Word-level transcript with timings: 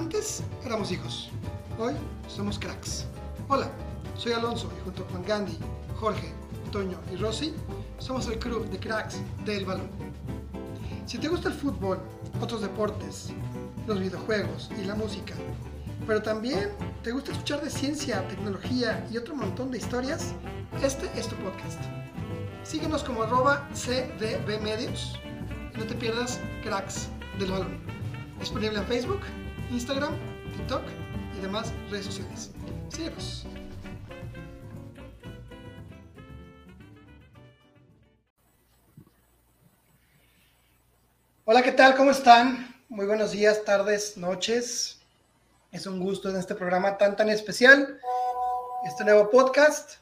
Antes 0.00 0.42
éramos 0.64 0.90
hijos, 0.90 1.28
hoy 1.78 1.92
somos 2.26 2.58
cracks. 2.58 3.04
Hola, 3.48 3.70
soy 4.16 4.32
Alonso 4.32 4.72
y 4.74 4.84
junto 4.84 5.06
con 5.08 5.22
Gandhi, 5.22 5.58
Jorge, 5.94 6.32
Toño 6.72 6.98
y 7.12 7.16
Rosy 7.16 7.52
somos 7.98 8.26
el 8.28 8.38
club 8.38 8.66
de 8.70 8.80
cracks 8.80 9.20
del 9.44 9.66
balón. 9.66 9.90
Si 11.04 11.18
te 11.18 11.28
gusta 11.28 11.50
el 11.50 11.54
fútbol, 11.54 12.00
otros 12.40 12.62
deportes, 12.62 13.28
los 13.86 14.00
videojuegos 14.00 14.70
y 14.80 14.84
la 14.86 14.94
música, 14.94 15.34
pero 16.06 16.22
también 16.22 16.70
te 17.02 17.12
gusta 17.12 17.32
escuchar 17.32 17.60
de 17.60 17.68
ciencia, 17.68 18.26
tecnología 18.26 19.06
y 19.12 19.18
otro 19.18 19.36
montón 19.36 19.70
de 19.70 19.76
historias, 19.76 20.32
este 20.82 21.10
es 21.14 21.28
tu 21.28 21.36
podcast. 21.36 21.78
Síguenos 22.62 23.04
como 23.04 23.22
arroba 23.24 23.68
cdbmedios 23.74 25.20
y 25.74 25.78
no 25.78 25.84
te 25.84 25.94
pierdas 25.94 26.40
cracks 26.64 27.10
del 27.38 27.50
balón. 27.50 27.78
Disponible 28.40 28.78
en 28.78 28.86
Facebook, 28.86 29.20
Instagram, 29.70 30.18
TikTok 30.56 30.82
y 31.36 31.40
demás 31.40 31.72
redes 31.90 32.06
sociales. 32.06 32.50
Síguenos. 32.88 33.46
Hola, 41.44 41.62
¿qué 41.62 41.72
tal? 41.72 41.96
¿Cómo 41.96 42.10
están? 42.10 42.74
Muy 42.88 43.06
buenos 43.06 43.30
días, 43.30 43.64
tardes, 43.64 44.16
noches. 44.16 45.00
Es 45.70 45.86
un 45.86 46.00
gusto 46.00 46.30
en 46.30 46.36
este 46.36 46.56
programa 46.56 46.98
tan 46.98 47.14
tan 47.14 47.28
especial, 47.28 48.00
este 48.84 49.04
nuevo 49.04 49.30
podcast. 49.30 49.98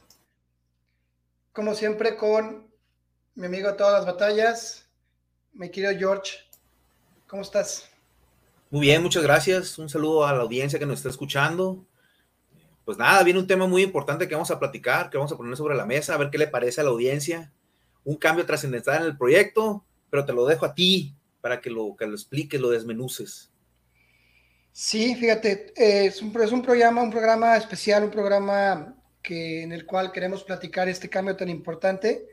Como 1.52 1.74
siempre 1.74 2.16
con 2.16 2.66
mi 3.34 3.46
amigo 3.46 3.70
de 3.70 3.76
todas 3.76 3.92
las 3.92 4.06
batallas, 4.06 4.86
mi 5.52 5.70
querido 5.70 5.92
George. 5.98 6.38
¿Cómo 7.26 7.42
estás? 7.42 7.90
Muy 8.70 8.82
bien, 8.82 9.02
muchas 9.02 9.22
gracias. 9.22 9.78
Un 9.78 9.88
saludo 9.88 10.26
a 10.26 10.32
la 10.34 10.42
audiencia 10.42 10.78
que 10.78 10.84
nos 10.84 10.98
está 10.98 11.08
escuchando. 11.08 11.86
Pues 12.84 12.98
nada, 12.98 13.22
viene 13.22 13.40
un 13.40 13.46
tema 13.46 13.66
muy 13.66 13.82
importante 13.82 14.28
que 14.28 14.34
vamos 14.34 14.50
a 14.50 14.58
platicar, 14.58 15.08
que 15.08 15.16
vamos 15.16 15.32
a 15.32 15.38
poner 15.38 15.56
sobre 15.56 15.74
la 15.74 15.86
mesa, 15.86 16.14
a 16.14 16.18
ver 16.18 16.28
qué 16.28 16.36
le 16.36 16.48
parece 16.48 16.82
a 16.82 16.84
la 16.84 16.90
audiencia. 16.90 17.50
Un 18.04 18.16
cambio 18.16 18.44
trascendental 18.44 19.00
en 19.00 19.08
el 19.08 19.16
proyecto, 19.16 19.86
pero 20.10 20.26
te 20.26 20.34
lo 20.34 20.44
dejo 20.44 20.66
a 20.66 20.74
ti 20.74 21.14
para 21.40 21.62
que 21.62 21.70
lo, 21.70 21.96
que 21.96 22.06
lo 22.06 22.12
expliques, 22.12 22.60
lo 22.60 22.68
desmenuces. 22.68 23.50
Sí, 24.70 25.14
fíjate, 25.14 25.72
es, 25.74 26.20
un, 26.20 26.38
es 26.38 26.52
un 26.52 26.60
programa, 26.60 27.02
un 27.02 27.10
programa 27.10 27.56
especial, 27.56 28.04
un 28.04 28.10
programa 28.10 28.94
que, 29.22 29.62
en 29.62 29.72
el 29.72 29.86
cual 29.86 30.12
queremos 30.12 30.44
platicar 30.44 30.90
este 30.90 31.08
cambio 31.08 31.36
tan 31.36 31.48
importante, 31.48 32.26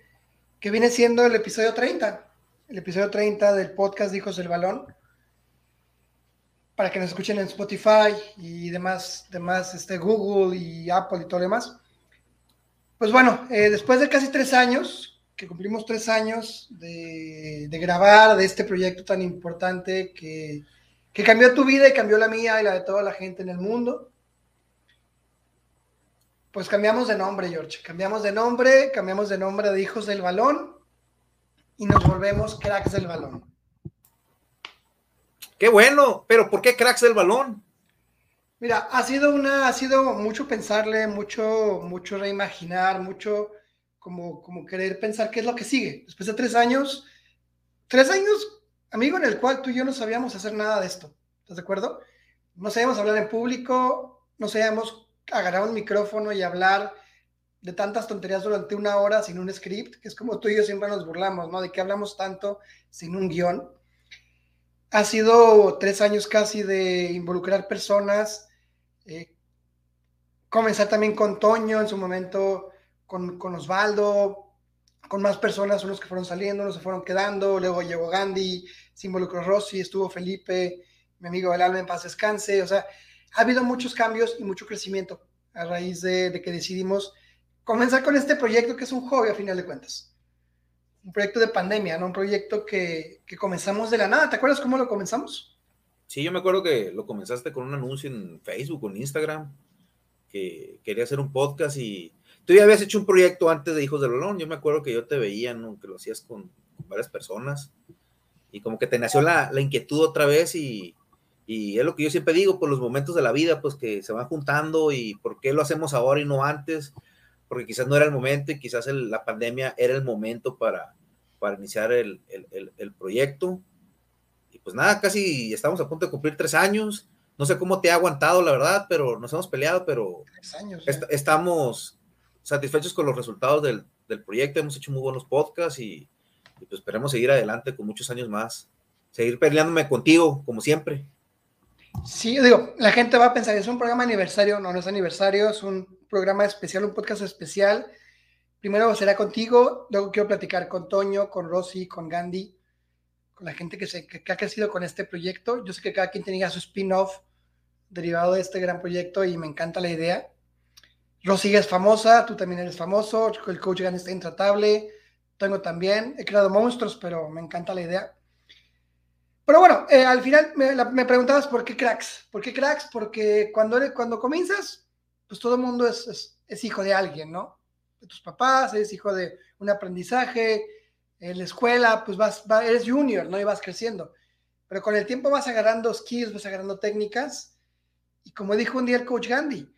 que 0.60 0.70
viene 0.70 0.90
siendo 0.90 1.26
el 1.26 1.34
episodio 1.34 1.74
30, 1.74 2.28
el 2.68 2.78
episodio 2.78 3.10
30 3.10 3.54
del 3.54 3.72
podcast 3.72 4.14
Hijos 4.14 4.36
del 4.36 4.50
Balón 4.50 4.96
para 6.76 6.92
que 6.92 7.00
nos 7.00 7.10
escuchen 7.10 7.40
en 7.40 7.48
Spotify 7.48 8.14
y 8.38 8.70
demás, 8.70 9.28
demás 9.30 9.74
este, 9.74 9.98
Google 9.98 10.58
y 10.58 10.90
Apple 10.90 11.22
y 11.22 11.28
todo 11.28 11.40
lo 11.40 11.46
demás. 11.46 11.78
Pues 12.98 13.12
bueno, 13.12 13.48
eh, 13.50 13.70
después 13.70 14.00
de 14.00 14.10
casi 14.10 14.30
tres 14.30 14.54
años, 14.54 15.22
que 15.36 15.48
cumplimos 15.48 15.86
tres 15.86 16.08
años 16.08 16.68
de, 16.72 17.68
grabar 17.72 18.38
de 18.38 18.46
este 18.46 18.64
proyecto 18.64 19.04
tan 19.04 19.22
importante 19.22 20.14
que, 20.14 20.64
que, 21.12 21.24
cambió 21.24 21.54
tu 21.54 21.66
vida 21.66 21.88
y 21.88 21.94
cambió 21.94 22.18
la 22.18 22.28
mía 22.28 22.62
y 22.62 22.64
la 22.64 22.74
de 22.74 22.82
toda 22.82 23.02
la 23.02 23.12
gente 23.12 23.44
en 23.44 23.50
el 23.50 23.58
mundo, 23.58 24.12
pues 26.52 26.70
cambiamos 26.70 27.10
de 27.10 27.18
nombre, 27.18 27.50
George. 27.50 27.80
Cambiamos 27.84 28.24
de 28.24 28.32
nombre, 28.32 28.92
cambiamos 28.94 29.28
de 29.28 29.38
nombre 29.38 29.72
de 29.72 29.82
Hijos 29.82 30.06
del 30.06 30.22
Balón 30.22 30.74
y 31.78 31.86
nos 31.86 32.08
volvemos 32.08 32.58
Cracks 32.58 32.94
del 32.94 33.08
Balón. 33.08 33.55
Qué 35.58 35.70
bueno, 35.70 36.26
pero 36.28 36.50
¿por 36.50 36.62
qué 36.62 36.76
cracks 36.76 37.02
del 37.02 37.14
balón? 37.14 37.64
Mira, 38.60 38.88
ha 38.92 39.04
sido 39.04 39.34
una, 39.34 39.68
ha 39.68 39.74
sido 39.74 40.14
mucho 40.14 40.48
pensarle, 40.48 41.08
mucho, 41.08 41.82
mucho 41.84 42.18
reimaginar, 42.18 43.02
mucho 43.02 43.52
como, 44.00 44.42
como 44.42 44.66
querer 44.66 45.00
pensar 45.00 45.30
qué 45.30 45.40
es 45.40 45.46
lo 45.46 45.56
que 45.56 45.64
sigue. 45.64 46.04
Después 46.06 46.28
de 46.28 46.34
tres 46.34 46.56
años, 46.56 47.06
tres 47.88 48.10
años, 48.10 48.62
amigo, 48.92 49.18
en 49.18 49.26
el 49.26 49.40
cual 49.40 49.62
tú 49.62 49.70
y 49.70 49.76
yo 49.76 49.86
no 49.86 49.94
sabíamos 49.94 50.36
hacer 50.36 50.54
nada 50.54 50.82
de 50.82 50.88
esto. 50.88 51.14
¿Estás 51.42 51.58
de 51.58 51.64
acuerdo? 51.64 52.02
No 52.56 52.70
sabíamos 52.70 52.98
hablar 52.98 53.18
en 53.18 53.30
público, 53.30 54.28
no 54.38 54.48
sabíamos 54.48 55.08
agarrar 55.32 55.64
un 55.64 55.74
micrófono 55.74 56.32
y 56.32 56.42
hablar 56.42 56.94
de 57.62 57.74
tantas 57.74 58.08
tonterías 58.08 58.44
durante 58.44 58.76
una 58.76 58.98
hora 58.98 59.24
sin 59.24 59.40
un 59.40 59.52
script, 59.52 59.96
que 60.02 60.08
es 60.08 60.16
como 60.16 60.40
tú 60.40 60.50
y 60.50 60.58
yo 60.58 60.64
siempre 60.64 60.88
nos 60.90 61.06
burlamos, 61.06 61.52
¿no? 61.52 61.62
De 61.62 61.72
qué 61.72 61.82
hablamos 61.82 62.16
tanto 62.16 62.60
sin 62.90 63.16
un 63.16 63.28
guion. 63.28 63.70
Ha 64.96 65.04
sido 65.04 65.78
tres 65.78 66.00
años 66.00 66.26
casi 66.26 66.64
de 66.64 67.12
involucrar 67.12 67.68
personas, 67.68 68.48
eh, 69.06 69.36
comenzar 70.48 70.88
también 70.88 71.14
con 71.14 71.38
Toño 71.38 71.82
en 71.82 71.90
su 71.90 71.98
momento, 71.98 72.70
con, 73.06 73.38
Osvaldo, 73.56 74.54
con 75.10 75.22
más 75.22 75.36
personas, 75.36 75.84
unos 75.84 76.00
que 76.00 76.08
fueron 76.08 76.24
saliendo, 76.24 76.64
unos 76.64 76.76
se 76.76 76.82
fueron 76.82 77.04
quedando, 77.04 77.60
luego 77.60 77.82
llegó 77.82 78.08
Gandhi, 78.08 78.66
se 78.94 79.08
involucró 79.08 79.44
Rossi, 79.44 79.82
estuvo 79.82 80.10
Felipe, 80.10 80.86
mi 81.20 81.28
amigo 81.28 81.52
del 81.52 81.64
alma 81.64 81.80
en 81.80 81.86
paz 81.86 82.04
descanse, 82.04 82.62
o 82.62 82.68
sea, 82.68 82.86
ha 83.34 83.42
habido 83.42 83.66
muchos 83.66 83.94
cambios 83.94 84.38
y 84.40 84.46
mucho 84.46 84.66
crecimiento 84.66 85.28
a 85.54 85.66
raíz 85.66 86.00
de, 86.00 86.30
de 86.30 86.42
que 86.42 86.54
decidimos 86.54 87.12
comenzar 87.66 88.02
con 88.02 88.16
este 88.16 88.38
proyecto 88.38 88.78
que 88.78 88.86
es 88.86 88.94
un 88.94 89.10
hobby 89.10 89.28
a 89.28 89.36
final 89.36 89.58
de 89.58 89.66
cuentas 89.66 90.15
un 91.06 91.14
proyecto 91.14 91.40
de 91.40 91.48
pandemia, 91.48 91.98
¿no? 91.98 92.08
Un 92.08 92.14
proyecto 92.14 92.66
que, 92.66 93.22
que, 93.28 93.38
comenzamos 93.38 93.92
de 93.92 94.00
la 94.00 94.08
nada. 94.08 94.30
¿Te 94.30 94.38
acuerdas 94.38 94.60
cómo 94.60 94.78
lo 94.78 94.88
comenzamos? 94.88 95.56
Sí, 96.08 96.24
yo 96.24 96.32
me 96.32 96.40
acuerdo 96.40 96.64
que 96.64 96.92
lo 96.92 97.06
comenzaste 97.06 97.52
con 97.52 97.68
un 97.68 97.76
anuncio 97.76 98.10
en 98.10 98.42
Facebook 98.42 98.90
en 98.90 98.98
Instagram, 98.98 99.56
que 100.30 100.80
quería 100.84 101.04
hacer 101.04 101.20
un 101.20 101.32
podcast 101.32 101.78
y 101.78 102.12
tú 102.44 102.54
ya 102.54 102.64
habías 102.64 102.82
hecho 102.82 102.98
un 102.98 103.06
proyecto 103.06 103.50
antes 103.50 103.76
de 103.76 103.84
Hijos 103.84 104.02
del 104.02 104.12
Balón. 104.12 104.40
Yo 104.40 104.48
me 104.48 104.56
acuerdo 104.56 104.82
que 104.82 104.94
yo 104.94 105.06
te 105.06 105.20
veía, 105.20 105.54
¿no? 105.54 105.80
Que 105.80 105.88
lo 105.88 105.96
hacías 105.98 106.22
con, 106.22 106.52
varias 106.88 107.08
personas 107.08 107.72
y 108.52 108.62
como 108.62 108.78
que 108.78 108.88
te 108.88 109.00
nació 109.00 109.22
la, 109.22 109.52
la 109.52 109.62
inquietud 109.62 110.02
otra 110.02 110.26
vez 110.26 110.56
y, 110.56 110.96
y, 111.48 111.80
es 111.80 111.86
lo 111.86 111.96
que 111.96 112.04
yo 112.04 112.10
siempre 112.10 112.34
digo, 112.34 112.60
por 112.60 112.70
los 112.70 112.80
momentos 112.80 113.16
de 113.16 113.22
la 113.22 113.32
vida, 113.32 113.62
pues 113.62 113.76
que 113.76 114.04
se 114.04 114.14
van 114.14 114.28
juntando 114.28 114.92
y 114.92 115.16
por 115.16 115.40
qué 115.40 115.54
lo 115.54 115.62
hacemos 115.62 115.94
ahora 115.94 116.20
y 116.20 116.26
no 116.26 116.44
antes 116.44 116.94
porque 117.48 117.66
quizás 117.66 117.88
no 117.88 117.96
era 117.96 118.06
el 118.06 118.12
momento 118.12 118.52
y 118.52 118.60
quizás 118.60 118.88
la 118.88 119.24
pandemia 119.24 119.76
era 119.78 119.94
el 119.96 120.04
momento 120.04 120.58
para, 120.58 120.96
para 121.40 121.58
iniciar 121.58 121.92
el, 121.92 122.22
el, 122.30 122.74
el, 122.78 122.94
proyecto. 122.94 123.62
Y 124.52 124.60
pues 124.60 124.76
nada, 124.76 125.00
casi 125.00 125.54
estamos 125.54 125.80
a 125.80 125.88
punto 125.88 126.06
de 126.06 126.12
cumplir 126.12 126.36
tres 126.38 126.54
años. 126.54 127.10
No 127.38 127.46
sé 127.46 127.58
cómo 127.58 127.82
te 127.82 127.92
ha 127.92 127.96
aguantado, 127.96 128.42
la 128.42 128.52
verdad, 128.52 128.86
pero 128.90 129.20
nos 129.20 129.32
hemos 129.34 129.48
peleado, 129.48 129.86
pero 129.86 130.24
estamos 131.10 132.00
satisfechos 132.42 132.94
con 132.94 133.06
los 133.06 133.16
resultados 133.16 133.62
del, 133.62 133.86
del, 134.08 134.24
proyecto. 134.24 134.60
Hemos 134.60 134.78
hecho 134.78 134.92
muy 134.92 135.02
buenos 135.02 135.26
podcasts 135.26 135.80
y, 135.80 136.10
y 136.62 136.66
pues 136.66 136.80
esperemos 136.80 137.12
seguir 137.12 137.30
adelante 137.32 137.76
con 137.76 137.86
muchos 137.86 138.10
años 138.10 138.30
más. 138.30 138.70
Seguir 139.12 139.38
peleándome 139.38 139.88
contigo, 139.88 140.44
como 140.46 140.62
siempre. 140.62 141.06
Sí, 142.04 142.40
digo, 142.40 142.74
la 142.78 142.92
gente 142.92 143.18
va 143.18 143.28
a 143.28 143.34
pensar, 143.34 143.56
es 143.56 143.68
un 143.68 143.78
programa 143.78 144.04
aniversario, 144.04 144.60
no, 144.60 144.74
no 144.74 144.80
es 144.80 144.88
aniversario, 144.88 145.50
es 145.50 145.64
un 145.64 145.95
programa 146.10 146.46
especial, 146.46 146.86
un 146.86 146.94
podcast 146.94 147.22
especial. 147.22 147.86
Primero 148.60 148.94
será 148.96 149.16
contigo, 149.16 149.88
luego 149.90 150.12
quiero 150.12 150.28
platicar 150.28 150.68
con 150.68 150.90
Toño, 150.90 151.30
con 151.30 151.48
Rosy, 151.48 151.88
con 151.88 152.10
Gandhi, 152.10 152.58
con 153.34 153.46
la 153.46 153.54
gente 153.54 153.78
que, 153.78 153.88
se, 153.88 154.08
que, 154.08 154.32
ha 154.32 154.38
crecido 154.38 154.70
con 154.70 154.84
este 154.84 155.06
proyecto. 155.06 155.64
Yo 155.64 155.74
sé 155.74 155.82
que 155.82 155.94
cada 155.94 156.10
quien 156.10 156.24
tenía 156.24 156.50
su 156.50 156.60
spin-off 156.60 157.20
derivado 157.90 158.34
de 158.34 158.42
este 158.42 158.60
gran 158.60 158.82
proyecto 158.82 159.24
y 159.24 159.38
me 159.38 159.48
encanta 159.48 159.80
la 159.80 159.90
idea. 159.90 160.32
Rosy 161.24 161.56
es 161.56 161.68
famosa, 161.68 162.26
tú 162.26 162.36
también 162.36 162.62
eres 162.62 162.78
famoso, 162.78 163.32
el 163.48 163.60
coach 163.60 163.82
Gandhi 163.82 163.98
está 163.98 164.12
intratable, 164.12 164.92
Tengo 165.38 165.60
también, 165.60 166.16
he 166.18 166.24
creado 166.24 166.50
monstruos, 166.50 166.96
pero 166.96 167.30
me 167.30 167.42
encanta 167.42 167.74
la 167.74 167.82
idea. 167.82 168.16
Pero 169.46 169.60
bueno, 169.60 169.86
eh, 169.90 170.04
al 170.04 170.22
final 170.22 170.54
me, 170.56 171.06
preguntabas 171.06 171.48
por 171.48 171.64
qué 171.64 171.78
cracks. 171.78 172.28
¿Por 172.32 172.42
qué 172.42 172.54
cracks? 172.54 172.90
Porque 172.92 173.52
cuando, 173.54 173.80
cuando 173.94 174.20
comienzas, 174.20 174.85
pues 175.28 175.40
todo 175.40 175.58
mundo 175.58 175.88
es, 175.88 176.38
es, 176.48 176.64
hijo 176.64 176.84
de 176.84 176.94
alguien, 176.94 177.32
¿no? 177.32 177.60
De 178.00 178.08
tus 178.08 178.22
papás, 178.22 178.74
eres 178.74 178.94
hijo 178.94 179.14
de 179.14 179.40
un 179.60 179.70
aprendizaje, 179.70 180.66
en 181.20 181.38
la 181.38 181.44
escuela, 181.44 182.04
pues 182.04 182.18
vas, 182.18 182.44
eres 182.64 182.90
junior, 182.90 183.26
¿no? 183.28 183.40
Y 183.40 183.44
vas 183.44 183.62
creciendo. 183.62 184.14
Pero 184.68 184.82
con 184.82 184.96
el 184.96 185.06
tiempo 185.06 185.30
vas 185.30 185.48
agarrando 185.48 185.94
skills, 185.94 186.34
vas 186.34 186.46
agarrando 186.46 186.80
técnicas. 186.80 187.58
Y 188.24 188.32
como 188.32 188.56
dijo 188.56 188.78
un 188.78 188.86
día 188.86 188.98
el 188.98 189.06
coach 189.06 189.28
Gandhi, 189.28 189.74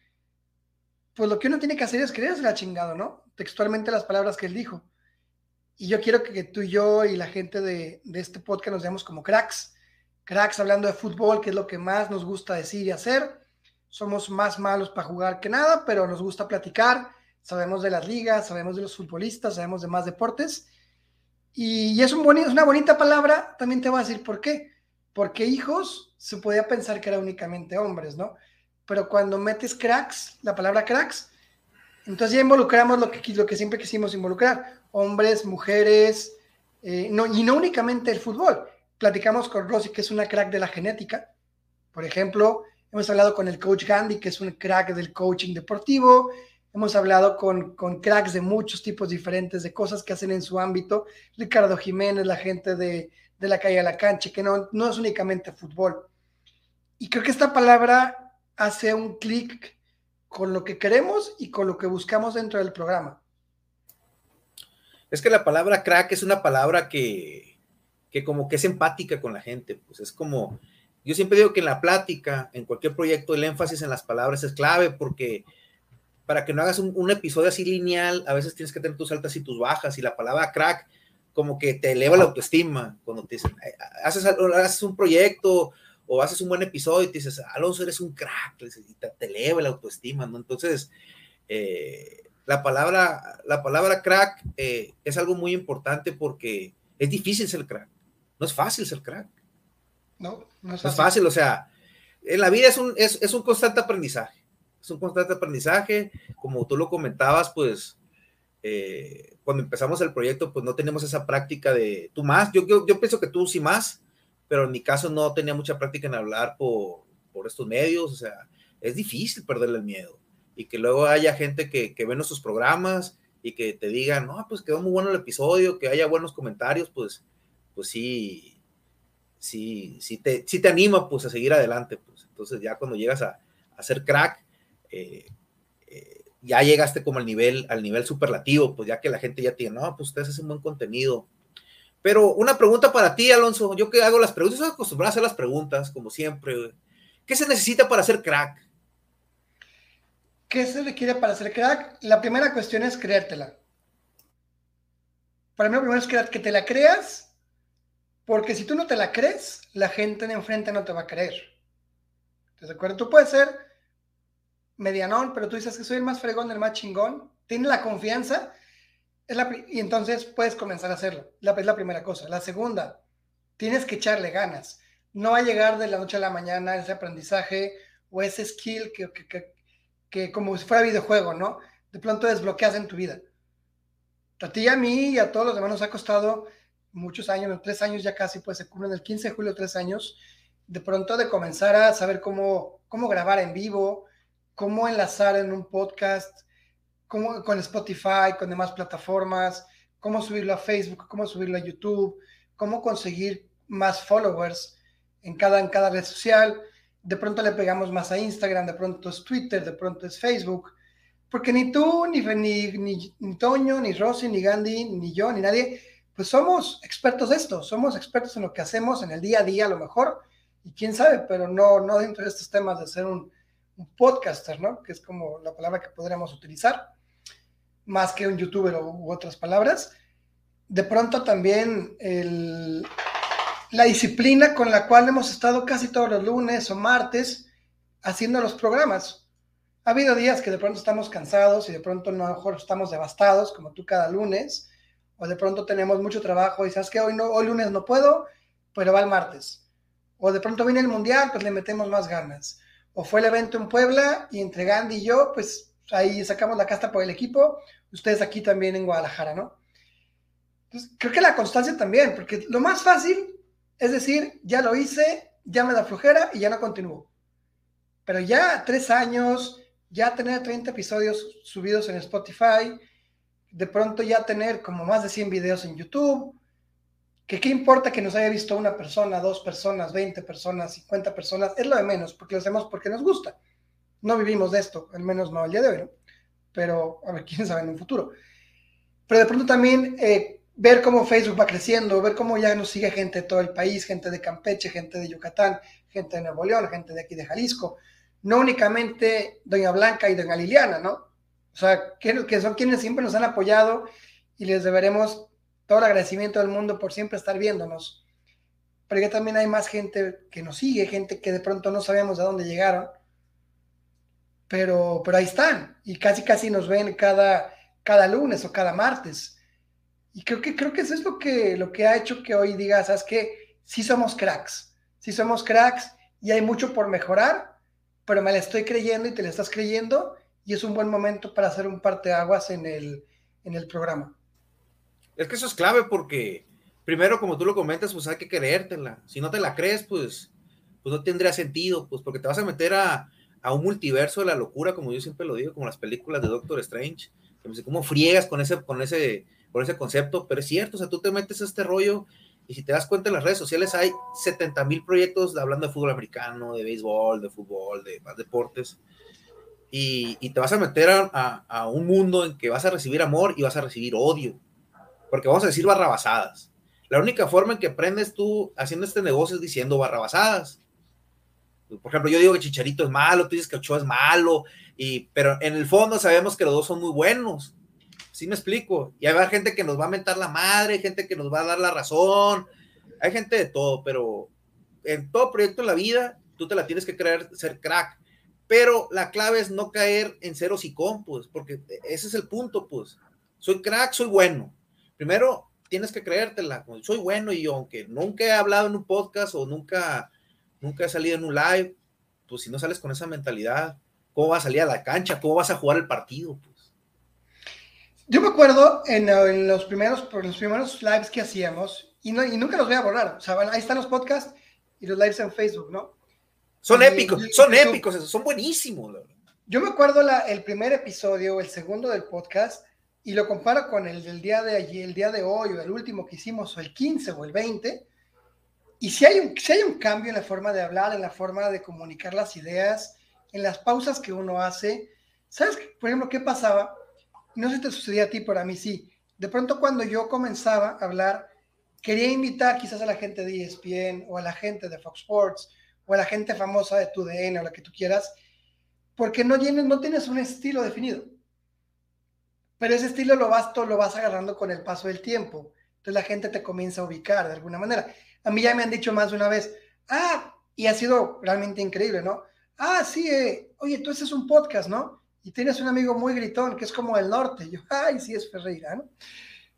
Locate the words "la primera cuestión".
152.02-152.84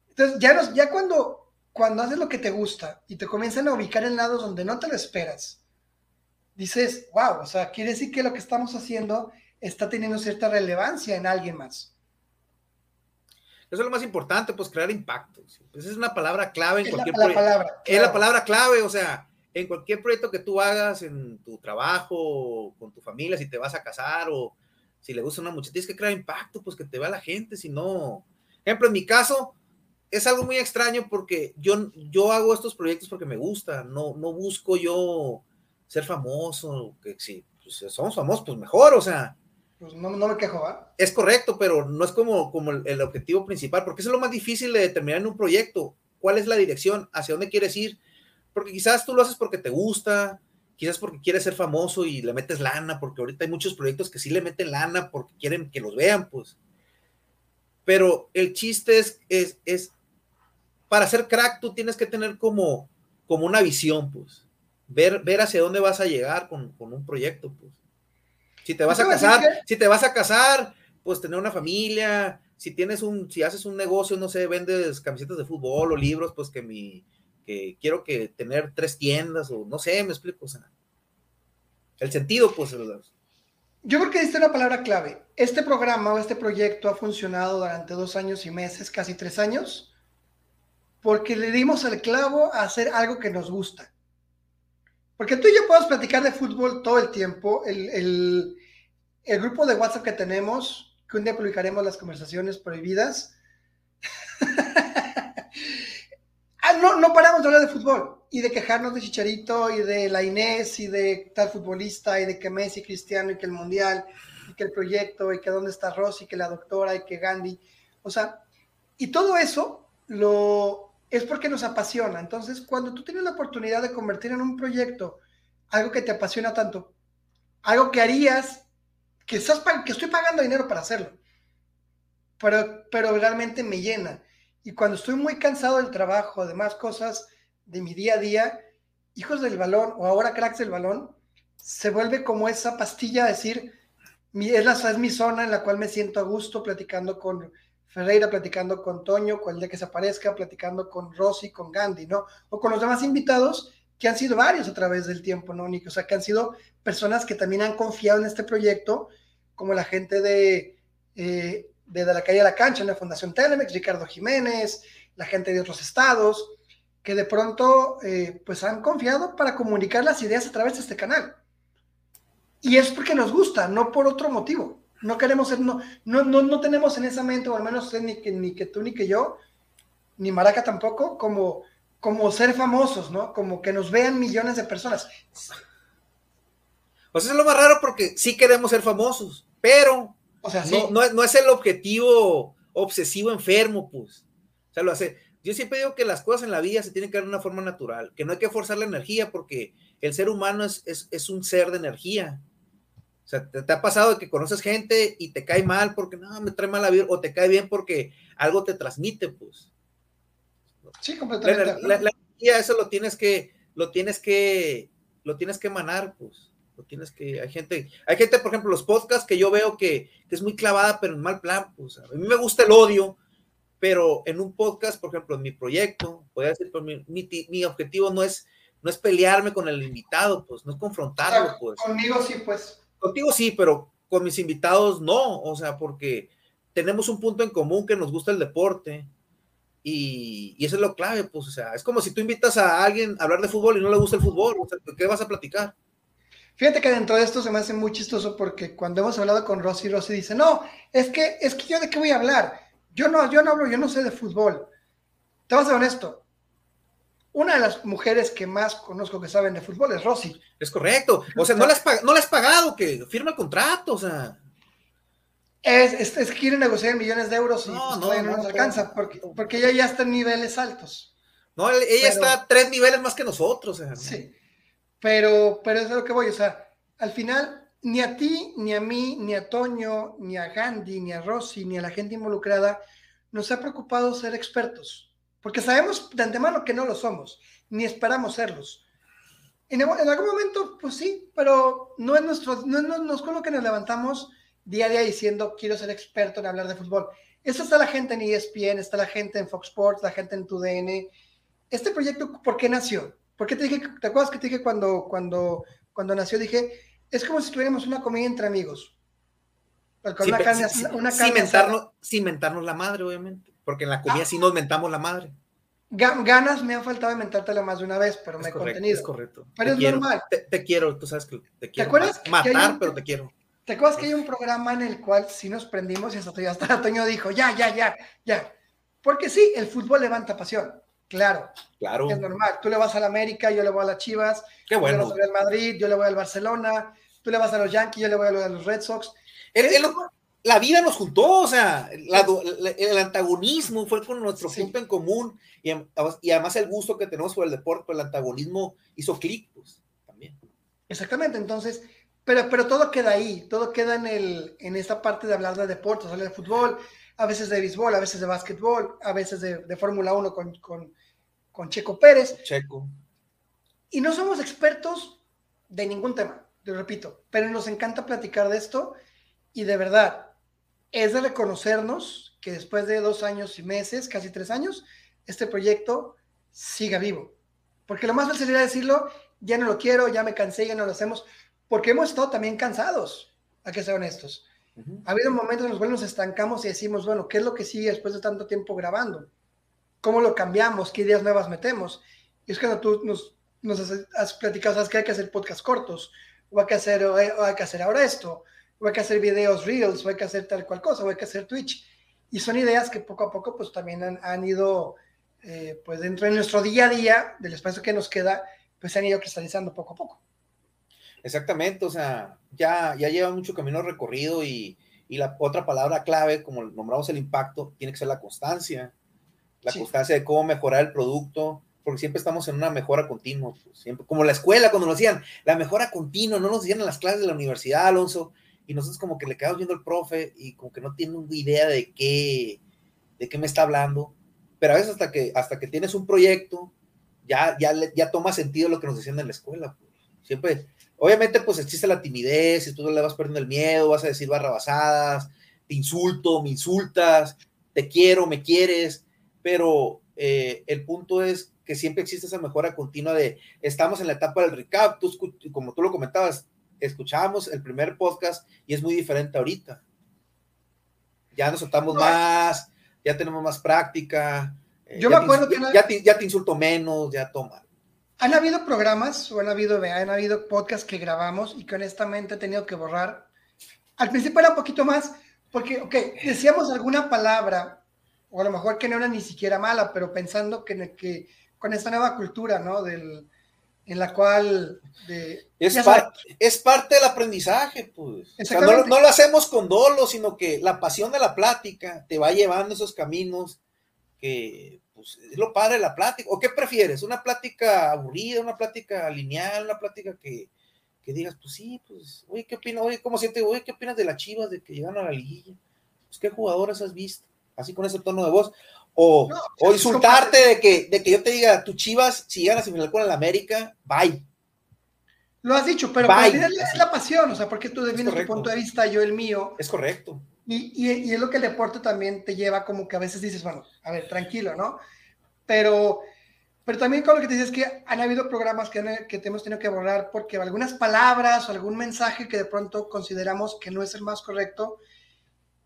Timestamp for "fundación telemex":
162.95-163.73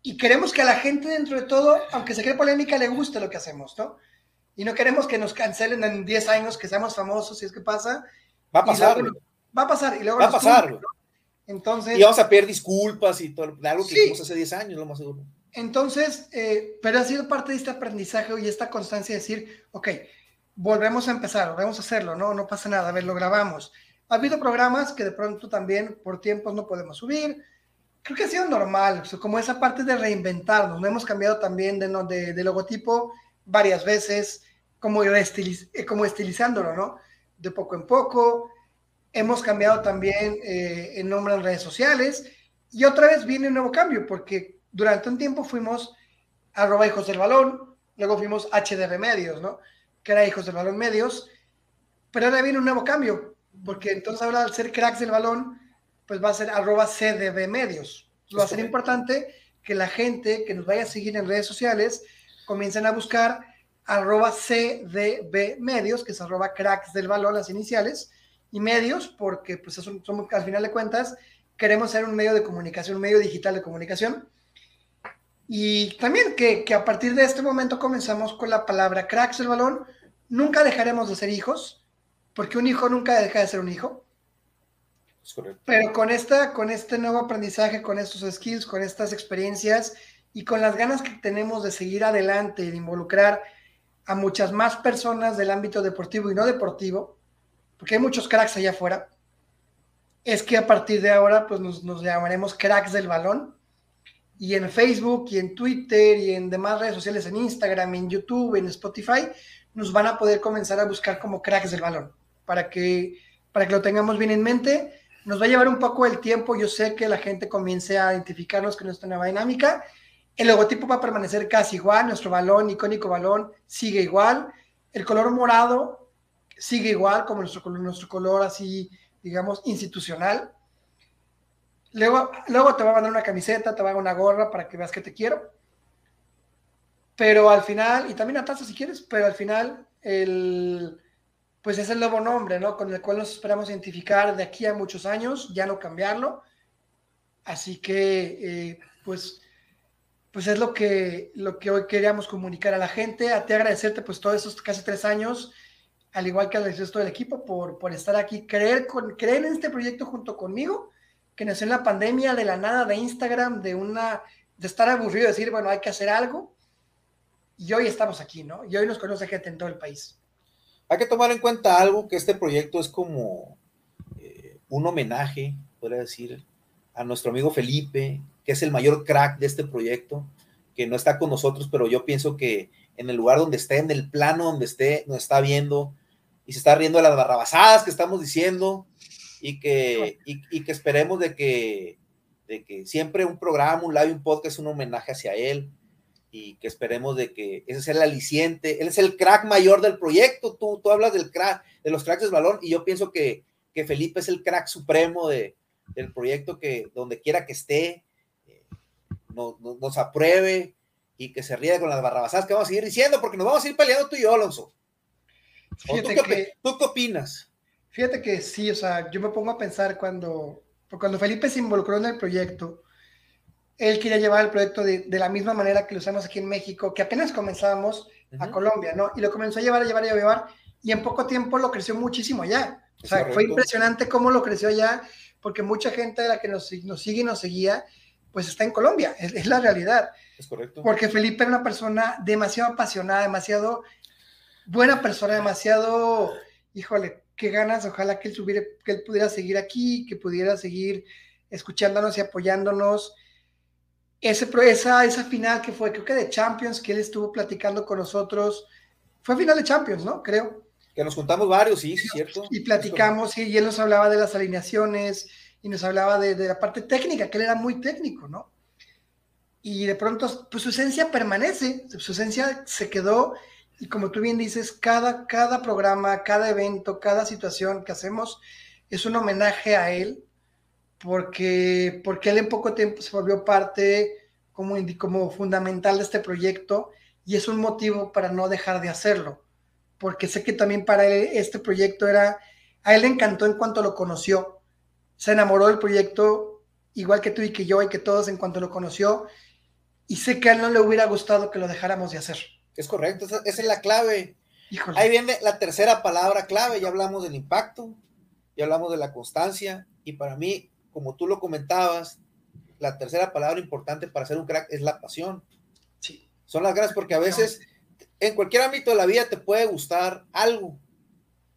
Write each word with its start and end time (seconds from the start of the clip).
y 0.06 0.18
queremos 0.18 0.52
que 0.52 0.60
a 0.60 0.66
la 0.66 0.76
gente 0.76 1.08
dentro 1.08 1.40
de 1.40 1.46
todo, 1.46 1.78
aunque 1.90 2.14
se 2.14 2.20
cree 2.20 2.34
polémica, 2.34 2.76
le 2.76 2.88
guste 2.88 3.18
lo 3.18 3.30
que 3.30 3.38
hacemos, 3.38 3.74
¿no? 3.78 3.96
Y 4.54 4.62
no 4.62 4.74
queremos 4.74 5.06
que 5.06 5.16
nos 5.16 5.32
cancelen 5.32 5.82
en 5.82 6.04
10 6.04 6.28
años, 6.28 6.58
que 6.58 6.68
seamos 6.68 6.94
famosos, 6.94 7.38
si 7.38 7.46
es 7.46 7.52
que 7.52 7.62
pasa. 7.62 8.04
Va 8.54 8.60
a 8.60 8.64
pasar. 8.66 9.02
va 9.02 9.62
a 9.62 9.66
pasar. 9.66 9.96
Y 9.98 10.04
luego 10.04 10.18
va 10.18 10.26
a 10.26 10.30
pasar. 10.30 10.78
Entonces, 11.46 11.98
y 11.98 12.02
vamos 12.02 12.18
a 12.18 12.28
pedir 12.28 12.44
disculpas 12.44 13.18
y 13.22 13.30
todo, 13.30 13.56
algo 13.64 13.86
que 13.86 13.94
hicimos 13.94 14.20
hace 14.20 14.34
10 14.34 14.52
años, 14.52 14.78
lo 14.78 14.84
más 14.84 14.98
seguro. 14.98 15.24
Entonces, 15.52 16.28
eh, 16.32 16.78
pero 16.82 16.98
ha 16.98 17.04
sido 17.04 17.26
parte 17.26 17.52
de 17.52 17.58
este 17.58 17.70
aprendizaje 17.70 18.38
y 18.38 18.46
esta 18.46 18.68
constancia 18.68 19.14
de 19.14 19.20
decir, 19.22 19.64
ok, 19.72 19.88
volvemos 20.54 21.08
a 21.08 21.12
empezar, 21.12 21.48
volvemos 21.52 21.78
a 21.78 21.80
hacerlo, 21.80 22.14
no, 22.14 22.34
no 22.34 22.46
pasa 22.46 22.68
nada, 22.68 22.90
a 22.90 22.92
ver, 22.92 23.04
lo 23.04 23.14
grabamos. 23.14 23.72
Ha 24.10 24.16
habido 24.16 24.38
programas 24.38 24.92
que 24.92 25.04
de 25.04 25.12
pronto 25.12 25.48
también 25.48 25.98
por 26.04 26.20
tiempos 26.20 26.52
no 26.52 26.66
podemos 26.66 26.98
subir. 26.98 27.42
Creo 28.04 28.16
que 28.16 28.24
ha 28.24 28.28
sido 28.28 28.46
normal, 28.46 29.02
como 29.18 29.38
esa 29.38 29.58
parte 29.58 29.82
de 29.82 29.96
reinventarnos. 29.96 30.80
No 30.80 30.86
hemos 30.86 31.04
cambiado 31.04 31.40
también 31.40 31.80
de, 31.80 32.44
logotipo 32.44 33.12
varias 33.44 33.84
veces, 33.84 34.42
eh, 34.44 35.86
como 35.86 36.04
estilizándolo, 36.04 36.76
¿no? 36.76 36.98
De 37.36 37.50
poco 37.50 37.74
en 37.74 37.86
poco 37.86 38.52
Hemos 39.14 39.42
cambiado 39.42 39.80
también 39.80 40.38
eh, 40.42 40.94
el 40.96 41.08
nombre 41.08 41.34
en 41.34 41.44
redes 41.44 41.62
sociales 41.62 42.28
y 42.72 42.84
otra 42.84 43.06
vez 43.06 43.24
viene 43.24 43.46
un 43.46 43.54
nuevo 43.54 43.70
cambio 43.70 44.06
porque 44.06 44.58
durante 44.72 45.08
un 45.08 45.16
tiempo 45.16 45.44
fuimos 45.44 45.94
arroba 46.52 46.84
hijos 46.84 47.06
del 47.06 47.18
balón, 47.18 47.76
luego 47.96 48.18
fuimos 48.18 48.48
HDB 48.50 48.98
Medios, 48.98 49.40
¿no? 49.40 49.60
Que 50.02 50.12
era 50.12 50.26
hijos 50.26 50.46
del 50.46 50.56
balón 50.56 50.76
medios, 50.76 51.30
pero 52.10 52.26
ahora 52.26 52.42
viene 52.42 52.58
un 52.58 52.64
nuevo 52.64 52.82
cambio 52.82 53.36
porque 53.64 53.92
entonces 53.92 54.20
ahora 54.20 54.42
al 54.42 54.52
ser 54.52 54.72
cracks 54.72 54.98
del 54.98 55.12
balón, 55.12 55.60
pues 56.06 56.22
va 56.22 56.30
a 56.30 56.34
ser 56.34 56.50
arroba 56.50 56.86
CDB 56.86 57.48
Medios. 57.48 58.10
Va 58.36 58.44
a 58.44 58.48
ser 58.48 58.60
importante 58.60 59.34
que 59.62 59.74
la 59.74 59.88
gente 59.88 60.44
que 60.44 60.54
nos 60.54 60.66
vaya 60.66 60.82
a 60.82 60.86
seguir 60.86 61.16
en 61.16 61.26
redes 61.26 61.46
sociales 61.46 62.02
comiencen 62.46 62.86
a 62.86 62.92
buscar 62.92 63.40
arroba 63.86 64.30
CDB 64.32 65.58
Medios, 65.58 66.04
que 66.04 66.12
es 66.12 66.20
arroba 66.20 66.52
cracks 66.54 66.92
del 66.92 67.08
balón, 67.08 67.34
las 67.34 67.50
iniciales, 67.50 68.10
y 68.50 68.60
medios, 68.60 69.08
porque 69.08 69.58
pues 69.58 69.76
somos, 69.76 70.32
al 70.32 70.44
final 70.44 70.62
de 70.62 70.70
cuentas 70.70 71.16
queremos 71.56 71.90
ser 71.90 72.04
un 72.04 72.14
medio 72.14 72.34
de 72.34 72.42
comunicación, 72.42 72.96
un 72.96 73.02
medio 73.02 73.18
digital 73.18 73.54
de 73.54 73.62
comunicación. 73.62 74.28
Y 75.48 75.96
también 75.98 76.34
que, 76.36 76.64
que, 76.64 76.74
a 76.74 76.84
partir 76.84 77.14
de 77.14 77.24
este 77.24 77.42
momento 77.42 77.78
comenzamos 77.78 78.34
con 78.34 78.48
la 78.48 78.64
palabra 78.64 79.06
cracks 79.06 79.38
del 79.38 79.48
balón. 79.48 79.84
Nunca 80.28 80.64
dejaremos 80.64 81.08
de 81.08 81.16
ser 81.16 81.28
hijos, 81.28 81.84
porque 82.32 82.58
un 82.58 82.66
hijo 82.66 82.88
nunca 82.88 83.20
deja 83.20 83.40
de 83.40 83.48
ser 83.48 83.60
un 83.60 83.68
hijo. 83.68 84.03
Pero 85.64 85.92
con, 85.92 86.10
esta, 86.10 86.52
con 86.52 86.70
este 86.70 86.98
nuevo 86.98 87.18
aprendizaje, 87.18 87.82
con 87.82 87.98
estos 87.98 88.30
skills, 88.34 88.66
con 88.66 88.82
estas 88.82 89.12
experiencias 89.12 89.94
y 90.32 90.44
con 90.44 90.60
las 90.60 90.76
ganas 90.76 91.00
que 91.00 91.12
tenemos 91.22 91.62
de 91.62 91.70
seguir 91.70 92.04
adelante 92.04 92.64
y 92.64 92.70
de 92.70 92.76
involucrar 92.76 93.42
a 94.06 94.14
muchas 94.14 94.52
más 94.52 94.76
personas 94.76 95.36
del 95.36 95.50
ámbito 95.50 95.80
deportivo 95.80 96.30
y 96.30 96.34
no 96.34 96.44
deportivo, 96.44 97.18
porque 97.78 97.94
hay 97.94 98.00
muchos 98.00 98.28
cracks 98.28 98.56
allá 98.56 98.70
afuera, 98.70 99.08
es 100.24 100.42
que 100.42 100.56
a 100.56 100.66
partir 100.66 101.00
de 101.00 101.10
ahora 101.10 101.46
pues 101.46 101.60
nos, 101.60 101.84
nos, 101.84 102.02
llamaremos 102.02 102.54
cracks 102.54 102.92
del 102.92 103.08
balón. 103.08 103.54
Y 104.36 104.54
en 104.54 104.68
Facebook 104.68 105.26
y 105.30 105.38
en 105.38 105.54
Twitter 105.54 106.18
y 106.18 106.34
en 106.34 106.50
demás 106.50 106.80
redes 106.80 106.94
sociales, 106.94 107.24
en 107.26 107.36
Instagram, 107.36 107.94
en 107.94 108.10
YouTube, 108.10 108.56
en 108.56 108.66
Spotify, 108.66 109.28
nos 109.74 109.92
van 109.92 110.06
a 110.06 110.18
poder 110.18 110.40
comenzar 110.40 110.80
a 110.80 110.86
buscar 110.86 111.18
como 111.18 111.40
cracks 111.40 111.70
del 111.70 111.80
balón, 111.80 112.12
para 112.44 112.68
que, 112.68 113.16
para 113.52 113.66
que 113.66 113.72
lo 113.72 113.82
tengamos 113.82 114.18
bien 114.18 114.32
en 114.32 114.42
mente. 114.42 115.03
Nos 115.24 115.40
va 115.40 115.46
a 115.46 115.48
llevar 115.48 115.68
un 115.68 115.78
poco 115.78 116.04
el 116.04 116.20
tiempo, 116.20 116.54
yo 116.54 116.68
sé 116.68 116.94
que 116.94 117.08
la 117.08 117.16
gente 117.16 117.48
comience 117.48 117.98
a 117.98 118.12
identificarnos 118.12 118.76
con 118.76 118.86
nuestra 118.86 119.08
nueva 119.08 119.26
dinámica. 119.26 119.84
El 120.36 120.48
logotipo 120.48 120.86
va 120.86 120.96
a 120.96 121.00
permanecer 121.00 121.48
casi 121.48 121.76
igual, 121.76 122.08
nuestro 122.08 122.30
balón, 122.30 122.68
icónico 122.68 123.08
balón, 123.08 123.52
sigue 123.66 124.02
igual. 124.02 124.52
El 124.92 125.04
color 125.04 125.30
morado 125.30 126.10
sigue 126.58 126.90
igual 126.90 127.24
como 127.24 127.40
nuestro, 127.40 127.62
nuestro 127.70 128.08
color 128.08 128.42
así, 128.42 128.90
digamos, 129.22 129.62
institucional. 129.64 130.52
Luego, 131.92 132.30
luego 132.48 132.74
te 132.74 132.82
va 132.82 132.90
a 132.90 132.94
mandar 132.94 133.12
una 133.12 133.22
camiseta, 133.22 133.74
te 133.74 133.82
va 133.82 133.90
a 133.90 133.92
dar 133.92 134.02
una 134.02 134.12
gorra 134.12 134.50
para 134.50 134.68
que 134.68 134.76
veas 134.76 134.90
que 134.90 135.00
te 135.00 135.14
quiero. 135.14 135.52
Pero 137.16 137.48
al 137.48 137.62
final, 137.62 138.10
y 138.10 138.14
también 138.14 138.38
a 138.38 138.44
taza 138.44 138.64
si 138.64 138.74
quieres, 138.74 139.00
pero 139.00 139.26
al 139.26 139.34
final, 139.34 139.86
el, 140.02 141.00
pues 141.64 141.78
es 141.78 141.88
el 141.88 141.98
nuevo 141.98 142.20
nombre, 142.20 142.60
¿no? 142.60 142.76
Con 142.76 142.92
el 142.92 143.00
cual 143.00 143.16
nos 143.18 143.32
esperamos 143.32 143.70
identificar 143.70 144.36
de 144.36 144.42
aquí 144.42 144.66
a 144.66 144.74
muchos 144.74 145.06
años, 145.06 145.50
ya 145.54 145.64
no 145.64 145.78
cambiarlo. 145.78 146.42
Así 147.42 147.78
que, 147.78 148.68
eh, 148.70 148.78
pues, 149.02 149.40
pues 150.30 150.46
es 150.46 150.58
lo 150.58 150.74
que, 150.74 151.32
lo 151.34 151.58
que 151.58 151.70
hoy 151.70 151.86
queríamos 151.86 152.28
comunicar 152.28 152.74
a 152.74 152.78
la 152.78 152.88
gente. 152.88 153.32
A 153.32 153.46
ti 153.46 153.54
agradecerte, 153.54 154.02
pues, 154.02 154.20
todos 154.20 154.36
estos 154.36 154.60
casi 154.60 154.84
tres 154.84 155.06
años 155.06 155.54
al 156.12 156.26
igual 156.26 156.48
que 156.50 156.58
al 156.58 156.64
resto 156.64 156.98
del 157.00 157.08
equipo, 157.08 157.44
por, 157.44 157.78
por 157.78 157.92
estar 157.92 158.14
aquí, 158.14 158.46
creer, 158.46 158.86
con, 158.86 159.16
creer 159.16 159.46
en 159.46 159.54
este 159.54 159.70
proyecto 159.70 160.06
junto 160.06 160.36
conmigo, 160.36 160.90
que 161.34 161.46
nació 161.46 161.64
en 161.64 161.70
la 161.70 161.82
pandemia, 161.82 162.34
de 162.34 162.44
la 162.44 162.56
nada, 162.56 162.84
de 162.84 162.94
Instagram, 162.94 163.62
de 163.62 163.74
una, 163.74 164.22
de 164.56 164.66
estar 164.66 164.88
aburrido, 164.88 165.22
de 165.22 165.32
decir, 165.32 165.50
bueno, 165.50 165.70
hay 165.70 165.80
que 165.80 165.88
hacer 165.88 166.08
algo, 166.08 166.54
y 167.56 167.72
hoy 167.72 167.88
estamos 167.88 168.20
aquí, 168.20 168.44
¿no? 168.44 168.64
Y 168.64 168.76
hoy 168.76 168.86
nos 168.86 168.98
conoce 168.98 169.26
gente 169.26 169.48
en 169.48 169.58
todo 169.58 169.68
el 169.68 169.78
país. 169.78 170.20
Hay 170.94 170.98
que 170.98 171.06
tomar 171.06 171.32
en 171.32 171.38
cuenta 171.38 171.80
algo, 171.80 172.06
que 172.06 172.14
este 172.14 172.36
proyecto 172.36 172.78
es 172.78 172.86
como 172.86 173.58
eh, 174.20 174.58
un 174.68 174.86
homenaje, 174.86 175.56
podría 175.80 175.98
decir, 175.98 176.44
a 176.94 177.02
nuestro 177.02 177.32
amigo 177.32 177.50
Felipe, 177.50 178.20
que 178.44 178.52
es 178.52 178.62
el 178.62 178.70
mayor 178.70 179.02
crack 179.02 179.40
de 179.40 179.46
este 179.46 179.64
proyecto, 179.64 180.24
que 180.76 180.86
no 180.86 180.94
está 180.94 181.18
con 181.18 181.30
nosotros, 181.30 181.68
pero 181.68 181.88
yo 181.88 182.04
pienso 182.04 182.36
que 182.36 182.70
en 182.96 183.10
el 183.10 183.16
lugar 183.16 183.38
donde 183.38 183.56
esté, 183.56 183.78
en 183.78 183.90
el 183.90 184.08
plano 184.08 184.44
donde 184.44 184.66
esté, 184.66 185.04
nos 185.08 185.16
está 185.16 185.40
viendo, 185.40 185.92
y 186.46 186.52
se 186.52 186.60
está 186.60 186.76
riendo 186.76 186.98
de 186.98 187.02
las 187.02 187.16
barrabasadas 187.16 187.82
que 187.82 187.90
estamos 187.90 188.20
diciendo 188.20 188.86
y 189.40 189.58
que, 189.58 190.20
y, 190.24 190.62
que 190.62 190.70
esperemos 190.70 191.18
de 191.18 191.34
que, 191.34 191.98
de 192.46 192.62
que 192.62 192.86
siempre 192.86 193.24
un 193.24 193.40
programa, 193.40 193.82
un 193.82 193.94
live, 193.94 194.12
un 194.12 194.22
podcast 194.22 194.60
un 194.60 194.68
homenaje 194.68 195.10
hacia 195.10 195.34
él 195.34 195.72
y 196.36 196.56
que 196.56 196.66
esperemos 196.66 197.16
de 197.16 197.32
que 197.32 197.62
ese 197.68 197.80
sea 197.80 197.94
el 197.94 198.02
aliciente. 198.02 198.82
Él 198.82 198.88
es 198.88 198.98
el 198.98 199.16
crack 199.16 199.44
mayor 199.44 199.80
del 199.80 199.98
proyecto. 200.00 200.56
Tú, 200.56 200.80
tú 200.82 200.90
hablas 200.90 201.12
del 201.12 201.30
crack, 201.30 201.62
de 201.84 201.92
los 201.92 202.02
cracks 202.02 202.22
del 202.22 202.32
balón 202.32 202.58
y 202.60 202.70
yo 202.70 202.84
pienso 202.84 203.12
que, 203.12 203.44
que 203.72 203.86
Felipe 203.86 204.18
es 204.18 204.26
el 204.26 204.42
crack 204.42 204.66
supremo 204.66 205.28
de, 205.28 205.54
del 205.94 206.12
proyecto 206.12 206.58
que 206.58 206.90
donde 206.92 207.20
quiera 207.20 207.46
que 207.46 207.52
esté, 207.52 208.04
eh, 208.48 208.64
nos 209.32 209.96
apruebe 209.96 210.74
y 211.16 211.32
que 211.32 211.44
se 211.44 211.54
ríe 211.54 211.78
con 211.78 211.88
las 211.88 212.02
barrabasadas 212.02 212.46
que 212.46 212.54
vamos 212.54 212.66
a 212.66 212.70
seguir 212.70 212.84
diciendo 212.84 213.20
porque 213.20 213.36
nos 213.36 213.46
vamos 213.46 213.64
a 213.64 213.68
ir 213.68 213.76
peleando 213.76 214.08
tú 214.08 214.16
y 214.16 214.22
yo, 214.22 214.34
Alonso. 214.34 214.74
Fíjate 215.78 216.16
¿Tú, 216.16 216.22
qué, 216.24 216.52
¿Tú 216.60 216.78
qué 216.78 216.84
opinas? 216.84 217.48
Fíjate 217.90 218.20
que 218.20 218.40
sí, 218.40 218.68
o 218.72 218.74
sea, 218.74 219.08
yo 219.08 219.20
me 219.20 219.28
pongo 219.28 219.52
a 219.52 219.58
pensar 219.58 219.96
cuando, 219.96 220.64
cuando 220.98 221.16
Felipe 221.16 221.48
se 221.48 221.60
involucró 221.60 221.98
en 221.98 222.06
el 222.06 222.18
proyecto, 222.18 222.82
él 223.78 223.98
quería 223.98 224.18
llevar 224.18 224.44
el 224.44 224.50
proyecto 224.50 224.82
de, 224.82 225.00
de 225.00 225.18
la 225.18 225.28
misma 225.28 225.54
manera 225.54 225.86
que 225.86 225.94
lo 225.94 226.00
usamos 226.00 226.24
aquí 226.24 226.38
en 226.38 226.48
México, 226.48 226.94
que 226.94 227.02
apenas 227.02 227.32
comenzábamos 227.32 228.08
a 228.38 228.50
Colombia, 228.50 228.92
¿no? 228.94 229.10
Y 229.16 229.20
lo 229.20 229.30
comenzó 229.30 229.58
a 229.58 229.62
llevar, 229.62 229.82
a 229.82 229.84
llevar, 229.84 230.04
a 230.04 230.14
llevar, 230.14 230.46
y 230.82 230.92
en 230.92 231.02
poco 231.02 231.26
tiempo 231.26 231.58
lo 231.58 231.70
creció 231.70 231.94
muchísimo 231.94 232.42
allá. 232.42 232.84
O 233.02 233.06
sea, 233.06 233.26
fue 233.32 233.44
impresionante 233.44 234.08
cómo 234.08 234.30
lo 234.30 234.42
creció 234.42 234.68
allá, 234.68 235.02
porque 235.40 235.62
mucha 235.62 235.90
gente 235.90 236.22
de 236.22 236.28
la 236.28 236.40
que 236.40 236.48
nos, 236.48 236.72
nos 236.84 237.02
sigue 237.02 237.20
y 237.20 237.24
nos 237.24 237.40
seguía, 237.40 237.84
pues 238.32 238.48
está 238.48 238.64
en 238.64 238.70
Colombia, 238.70 239.14
es, 239.18 239.34
es, 239.34 239.46
la 239.46 239.60
realidad. 239.60 240.10
Es 240.38 240.46
correcto. 240.46 240.82
Porque 240.82 241.08
Felipe 241.08 241.44
era 241.44 241.54
una 241.54 241.62
persona 241.62 242.16
demasiado 242.24 242.72
apasionada, 242.72 243.22
demasiado 243.22 243.84
buena 244.66 245.02
persona, 245.02 245.34
demasiado, 245.34 246.32
híjole, 246.72 247.22
qué 247.36 247.50
ganas, 247.50 247.84
ojalá 247.84 248.18
que 248.18 248.28
él, 248.28 248.34
subiera, 248.34 248.62
que 248.84 248.92
él 248.92 249.02
pudiera 249.06 249.28
seguir 249.28 249.58
aquí, 249.58 250.06
que 250.06 250.16
pudiera 250.16 250.56
seguir 250.56 251.04
escuchándonos 251.50 252.16
y 252.18 252.20
apoyándonos. 252.20 253.14
Ese, 254.28 254.48
esa, 254.62 255.04
esa 255.04 255.24
final 255.24 255.60
que 255.60 255.72
fue, 255.72 255.92
creo 255.92 256.04
que 256.04 256.14
de 256.14 256.30
Champions, 256.30 256.80
que 256.80 256.92
él 256.92 256.98
estuvo 256.98 257.30
platicando 257.30 257.84
con 257.84 257.98
nosotros, 257.98 258.66
fue 259.22 259.36
final 259.36 259.56
de 259.56 259.64
Champions, 259.64 260.04
¿no? 260.04 260.22
Creo. 260.22 260.62
Que 260.94 261.04
nos 261.04 261.14
juntamos 261.14 261.46
varios, 261.48 261.80
sí, 261.80 261.96
sí, 261.98 262.08
cierto. 262.08 262.44
Y 262.50 262.60
platicamos, 262.60 263.36
y 263.36 263.56
él 263.56 263.64
nos 263.64 263.78
hablaba 263.78 264.08
de 264.08 264.16
las 264.16 264.34
alineaciones, 264.34 265.28
y 265.60 265.68
nos 265.68 265.84
hablaba 265.84 266.18
de, 266.18 266.34
de 266.34 266.48
la 266.48 266.58
parte 266.58 266.82
técnica, 266.82 267.28
que 267.28 267.36
él 267.36 267.44
era 267.44 267.54
muy 267.54 267.80
técnico, 267.80 268.26
¿no? 268.26 268.50
Y 269.60 269.86
de 269.86 269.94
pronto, 269.94 270.48
pues 270.50 270.62
su 270.62 270.70
esencia 270.70 271.10
permanece, 271.10 271.86
su 271.98 272.12
esencia 272.12 272.64
se 272.66 272.88
quedó 272.88 273.34
y 273.80 273.88
como 273.88 274.10
tú 274.10 274.20
bien 274.20 274.38
dices, 274.38 274.72
cada, 274.72 275.26
cada 275.26 275.62
programa, 275.62 276.22
cada 276.22 276.48
evento, 276.48 277.00
cada 277.00 277.26
situación 277.26 277.84
que 277.84 277.92
hacemos 277.92 278.40
es 278.90 279.04
un 279.06 279.16
homenaje 279.16 279.76
a 279.76 279.90
él, 279.90 280.24
porque, 281.04 282.00
porque 282.02 282.30
él 282.30 282.38
en 282.38 282.48
poco 282.48 282.72
tiempo 282.72 283.02
se 283.02 283.14
volvió 283.14 283.44
parte 283.44 284.30
como, 284.52 284.74
como 284.96 285.30
fundamental 285.30 285.98
de 285.98 286.02
este 286.02 286.18
proyecto 286.18 286.92
y 287.26 287.36
es 287.36 287.46
un 287.46 287.58
motivo 287.58 288.10
para 288.10 288.32
no 288.32 288.48
dejar 288.48 288.80
de 288.80 288.88
hacerlo, 288.88 289.44
porque 289.98 290.28
sé 290.28 290.42
que 290.42 290.54
también 290.54 290.86
para 290.86 291.04
él 291.04 291.28
este 291.34 291.58
proyecto 291.58 292.08
era, 292.08 292.38
a 292.82 292.94
él 292.94 293.02
le 293.02 293.08
encantó 293.08 293.44
en 293.44 293.58
cuanto 293.58 293.82
lo 293.82 293.94
conoció, 293.94 294.62
se 295.16 295.32
enamoró 295.32 295.66
del 295.66 295.78
proyecto 295.78 296.62
igual 296.94 297.20
que 297.20 297.30
tú 297.30 297.42
y 297.42 297.52
que 297.52 297.66
yo 297.66 297.82
y 297.82 297.88
que 297.88 297.98
todos 297.98 298.28
en 298.28 298.38
cuanto 298.38 298.60
lo 298.60 298.70
conoció, 298.70 299.26
y 300.06 300.16
sé 300.16 300.40
que 300.40 300.48
a 300.48 300.52
él 300.54 300.62
no 300.62 300.70
le 300.70 300.80
hubiera 300.80 301.04
gustado 301.04 301.50
que 301.50 301.58
lo 301.58 301.68
dejáramos 301.68 302.12
de 302.12 302.18
hacer. 302.18 302.38
Es 302.76 302.88
correcto, 302.88 303.26
esa, 303.26 303.42
es 303.44 303.62
la 303.64 303.80
clave. 303.80 304.36
Ahí 304.96 305.10
viene 305.10 305.38
la 305.42 305.58
tercera 305.58 306.02
palabra 306.02 306.46
clave, 306.46 306.80
ya 306.80 306.88
hablamos 306.88 307.24
del 307.24 307.34
impacto, 307.34 307.94
ya 308.56 308.64
hablamos 308.64 308.90
de 308.90 308.96
la 308.96 309.12
constancia, 309.12 309.86
y 310.04 310.14
para 310.14 310.36
mí, 310.36 310.70
como 310.94 311.16
tú 311.16 311.26
lo 311.26 311.40
comentabas, 311.40 312.20
la 312.78 312.96
tercera 312.96 313.32
palabra 313.32 313.60
importante 313.60 314.08
para 314.08 314.24
ser 314.24 314.38
un 314.38 314.46
crack 314.46 314.68
es 314.70 314.80
la 314.80 315.00
pasión. 315.00 315.42
Sí. 315.98 316.30
Son 316.46 316.62
las 316.62 316.74
ganas 316.74 316.94
porque 316.94 317.14
a 317.14 317.18
veces 317.18 317.60
en 318.20 318.34
cualquier 318.34 318.62
ámbito 318.62 318.90
de 318.90 318.96
la 318.96 319.06
vida 319.06 319.28
te 319.28 319.36
puede 319.36 319.66
gustar 319.66 320.24
algo. 320.32 320.78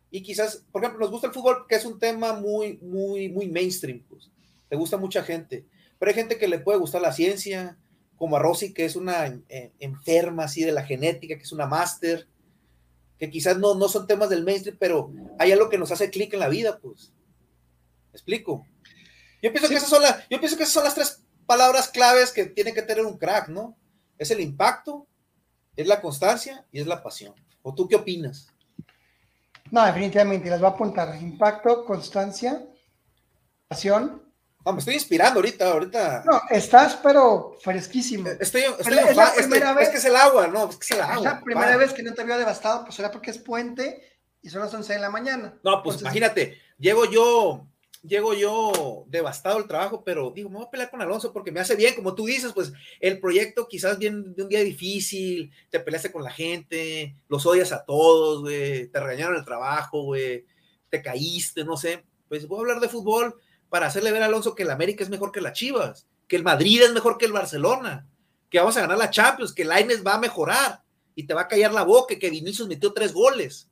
Y 0.10 0.23
quizás, 0.23 0.65
por 0.71 0.84
ejemplo, 0.84 1.02
nos 1.02 1.12
gusta 1.12 1.28
el 1.28 1.34
fútbol 1.34 1.65
que 1.67 1.76
es 1.76 1.86
un 1.86 2.00
tema 2.00 2.34
muy, 2.34 2.78
muy, 2.80 3.30
muy 3.30 3.47
mainstream, 3.50 4.04
pues. 4.10 4.30
Le 4.69 4.78
gusta 4.78 4.97
mucha 4.97 5.23
gente. 5.23 5.65
Pero 6.00 6.10
hay 6.10 6.15
gente 6.15 6.38
que 6.38 6.47
le 6.47 6.60
puede 6.60 6.80
gustar 6.80 7.02
la 7.02 7.13
ciencia, 7.13 7.78
como 8.15 8.36
a 8.36 8.39
Rosy, 8.39 8.73
que 8.73 8.86
es 8.86 8.95
una 8.95 9.28
eh, 9.50 9.71
enferma 9.80 10.45
así 10.45 10.63
de 10.63 10.71
la 10.71 10.84
genética, 10.84 11.38
que 11.38 11.43
es 11.43 11.52
una 11.52 11.67
máster, 11.67 12.28
que 13.19 13.30
quizás 13.30 13.58
no, 13.58 13.76
no 13.76 13.88
son 13.89 14.08
temas 14.08 14.30
del 14.30 14.43
mainstream, 14.43 14.78
pero 14.80 15.12
hay 15.39 15.52
algo 15.52 15.69
que 15.69 15.78
nos 15.78 15.91
hace 15.91 16.10
clic 16.10 16.34
en 16.34 16.39
la 16.39 16.50
vida, 16.50 16.80
pues. 16.80 17.12
¿Me 18.12 18.17
explico? 18.17 18.65
Yo 19.41 19.52
pienso, 19.52 19.69
que 19.69 19.76
esas 19.76 19.89
son 19.89 20.02
las, 20.02 20.28
yo 20.30 20.39
pienso 20.39 20.58
que 20.58 20.63
esas 20.63 20.73
son 20.73 20.84
las 20.84 20.95
tres 20.95 21.23
palabras 21.45 21.89
claves 21.89 22.32
que 22.32 22.45
tiene 22.45 22.73
que 22.73 22.82
tener 22.82 23.06
un 23.06 23.17
crack, 23.17 23.50
¿no? 23.50 23.78
Es 24.17 24.32
el 24.32 24.39
impacto, 24.39 25.08
es 25.76 25.88
la 25.88 26.02
constancia 26.02 26.65
y 26.71 26.80
es 26.80 26.88
la 26.88 27.04
pasión. 27.04 27.36
¿O 27.62 27.73
tú 27.73 27.88
qué 27.88 27.95
opinas? 27.95 28.47
No, 29.69 29.86
definitivamente, 29.86 30.50
las 30.50 30.60
voy 30.60 30.69
a 30.69 30.73
apuntar. 30.73 31.21
Impacto, 31.21 31.86
constancia, 31.86 32.65
pasión 33.67 34.28
no, 34.67 34.73
me 34.73 34.80
estoy 34.80 34.95
inspirando 34.95 35.39
ahorita, 35.39 35.71
ahorita. 35.71 36.23
No, 36.26 36.41
estás, 36.50 37.00
pero 37.02 37.56
fresquísimo. 37.62 38.28
Estoy, 38.38 38.63
estoy 38.63 38.97
es, 38.97 39.15
la 39.15 39.32
primera 39.32 39.73
vez, 39.73 39.86
es 39.86 39.89
que 39.91 39.97
es 40.00 40.04
el 40.04 40.15
agua, 40.17 40.47
no, 40.47 40.69
es 40.69 40.76
que 40.76 40.84
es 40.84 40.91
el 40.91 41.02
agua. 41.02 41.15
Es 41.15 41.21
la 41.21 41.39
primera 41.41 41.78
vez 41.78 41.93
que 41.93 42.04
no 42.04 42.13
te 42.13 42.21
había 42.21 42.38
devastado, 42.38 42.84
pues 42.84 42.95
será 42.95 43.10
porque 43.10 43.32
es 43.32 43.38
puente 43.38 44.19
y 44.41 44.50
son 44.50 44.62
las 44.62 44.73
11 44.73 44.91
de 44.91 45.00
la 45.00 45.10
mañana. 45.10 45.58
No, 45.63 45.82
pues 45.82 46.02
imagínate, 46.02 46.60
llego 46.78 47.06
yo, 47.06 47.65
llego 48.03 48.33
yo 48.33 49.05
devastado 49.07 49.57
el 49.60 49.67
trabajo, 49.67 50.03
pero 50.03 50.31
digo, 50.31 50.49
me 50.49 50.57
voy 50.57 50.65
a 50.65 50.69
pelear 50.69 50.89
con 50.89 51.01
Alonso 51.01 51.33
porque 51.33 51.51
me 51.51 51.60
hace 51.60 51.75
bien, 51.75 51.95
como 51.95 52.15
tú 52.15 52.25
dices, 52.25 52.53
pues 52.53 52.71
el 52.99 53.19
proyecto 53.19 53.67
quizás 53.67 53.97
viene 53.97 54.23
de 54.36 54.43
un 54.43 54.49
día 54.49 54.62
difícil, 54.62 55.51
te 55.69 55.79
peleaste 55.79 56.12
con 56.12 56.23
la 56.23 56.31
gente, 56.31 57.15
los 57.27 57.45
odias 57.45 57.71
a 57.71 57.83
todos, 57.86 58.41
güey, 58.41 58.88
te 58.88 58.99
regañaron 58.99 59.36
el 59.36 59.45
trabajo, 59.45 60.03
güey, 60.03 60.45
te 60.89 61.01
caíste, 61.01 61.63
no 61.63 61.77
sé. 61.77 62.03
Pues 62.27 62.47
voy 62.47 62.57
a 62.57 62.62
hablar 62.62 62.79
de 62.79 62.89
fútbol 62.89 63.39
para 63.69 63.88
hacerle 63.88 64.12
ver 64.12 64.23
a 64.23 64.25
Alonso 64.25 64.55
que 64.55 64.63
el 64.63 64.71
América 64.71 65.03
es 65.03 65.10
mejor 65.10 65.31
que 65.31 65.41
las 65.41 65.53
Chivas, 65.53 66.07
que 66.27 66.36
el 66.36 66.43
Madrid 66.43 66.81
es 66.81 66.93
mejor 66.93 67.17
que 67.17 67.25
el 67.25 67.33
Barcelona, 67.33 68.07
que 68.49 68.60
vamos 68.60 68.77
a 68.77 68.81
ganar 68.81 68.97
la 68.97 69.10
Champions, 69.10 69.53
que 69.53 69.63
el 69.63 69.71
Aines 69.71 70.05
va 70.05 70.15
a 70.15 70.19
mejorar 70.19 70.83
y 71.15 71.23
te 71.25 71.33
va 71.33 71.41
a 71.41 71.47
callar 71.47 71.73
la 71.73 71.83
boca, 71.83 72.17
que 72.17 72.29
Vinicius 72.29 72.67
metió 72.67 72.93
tres 72.93 73.13
goles, 73.13 73.69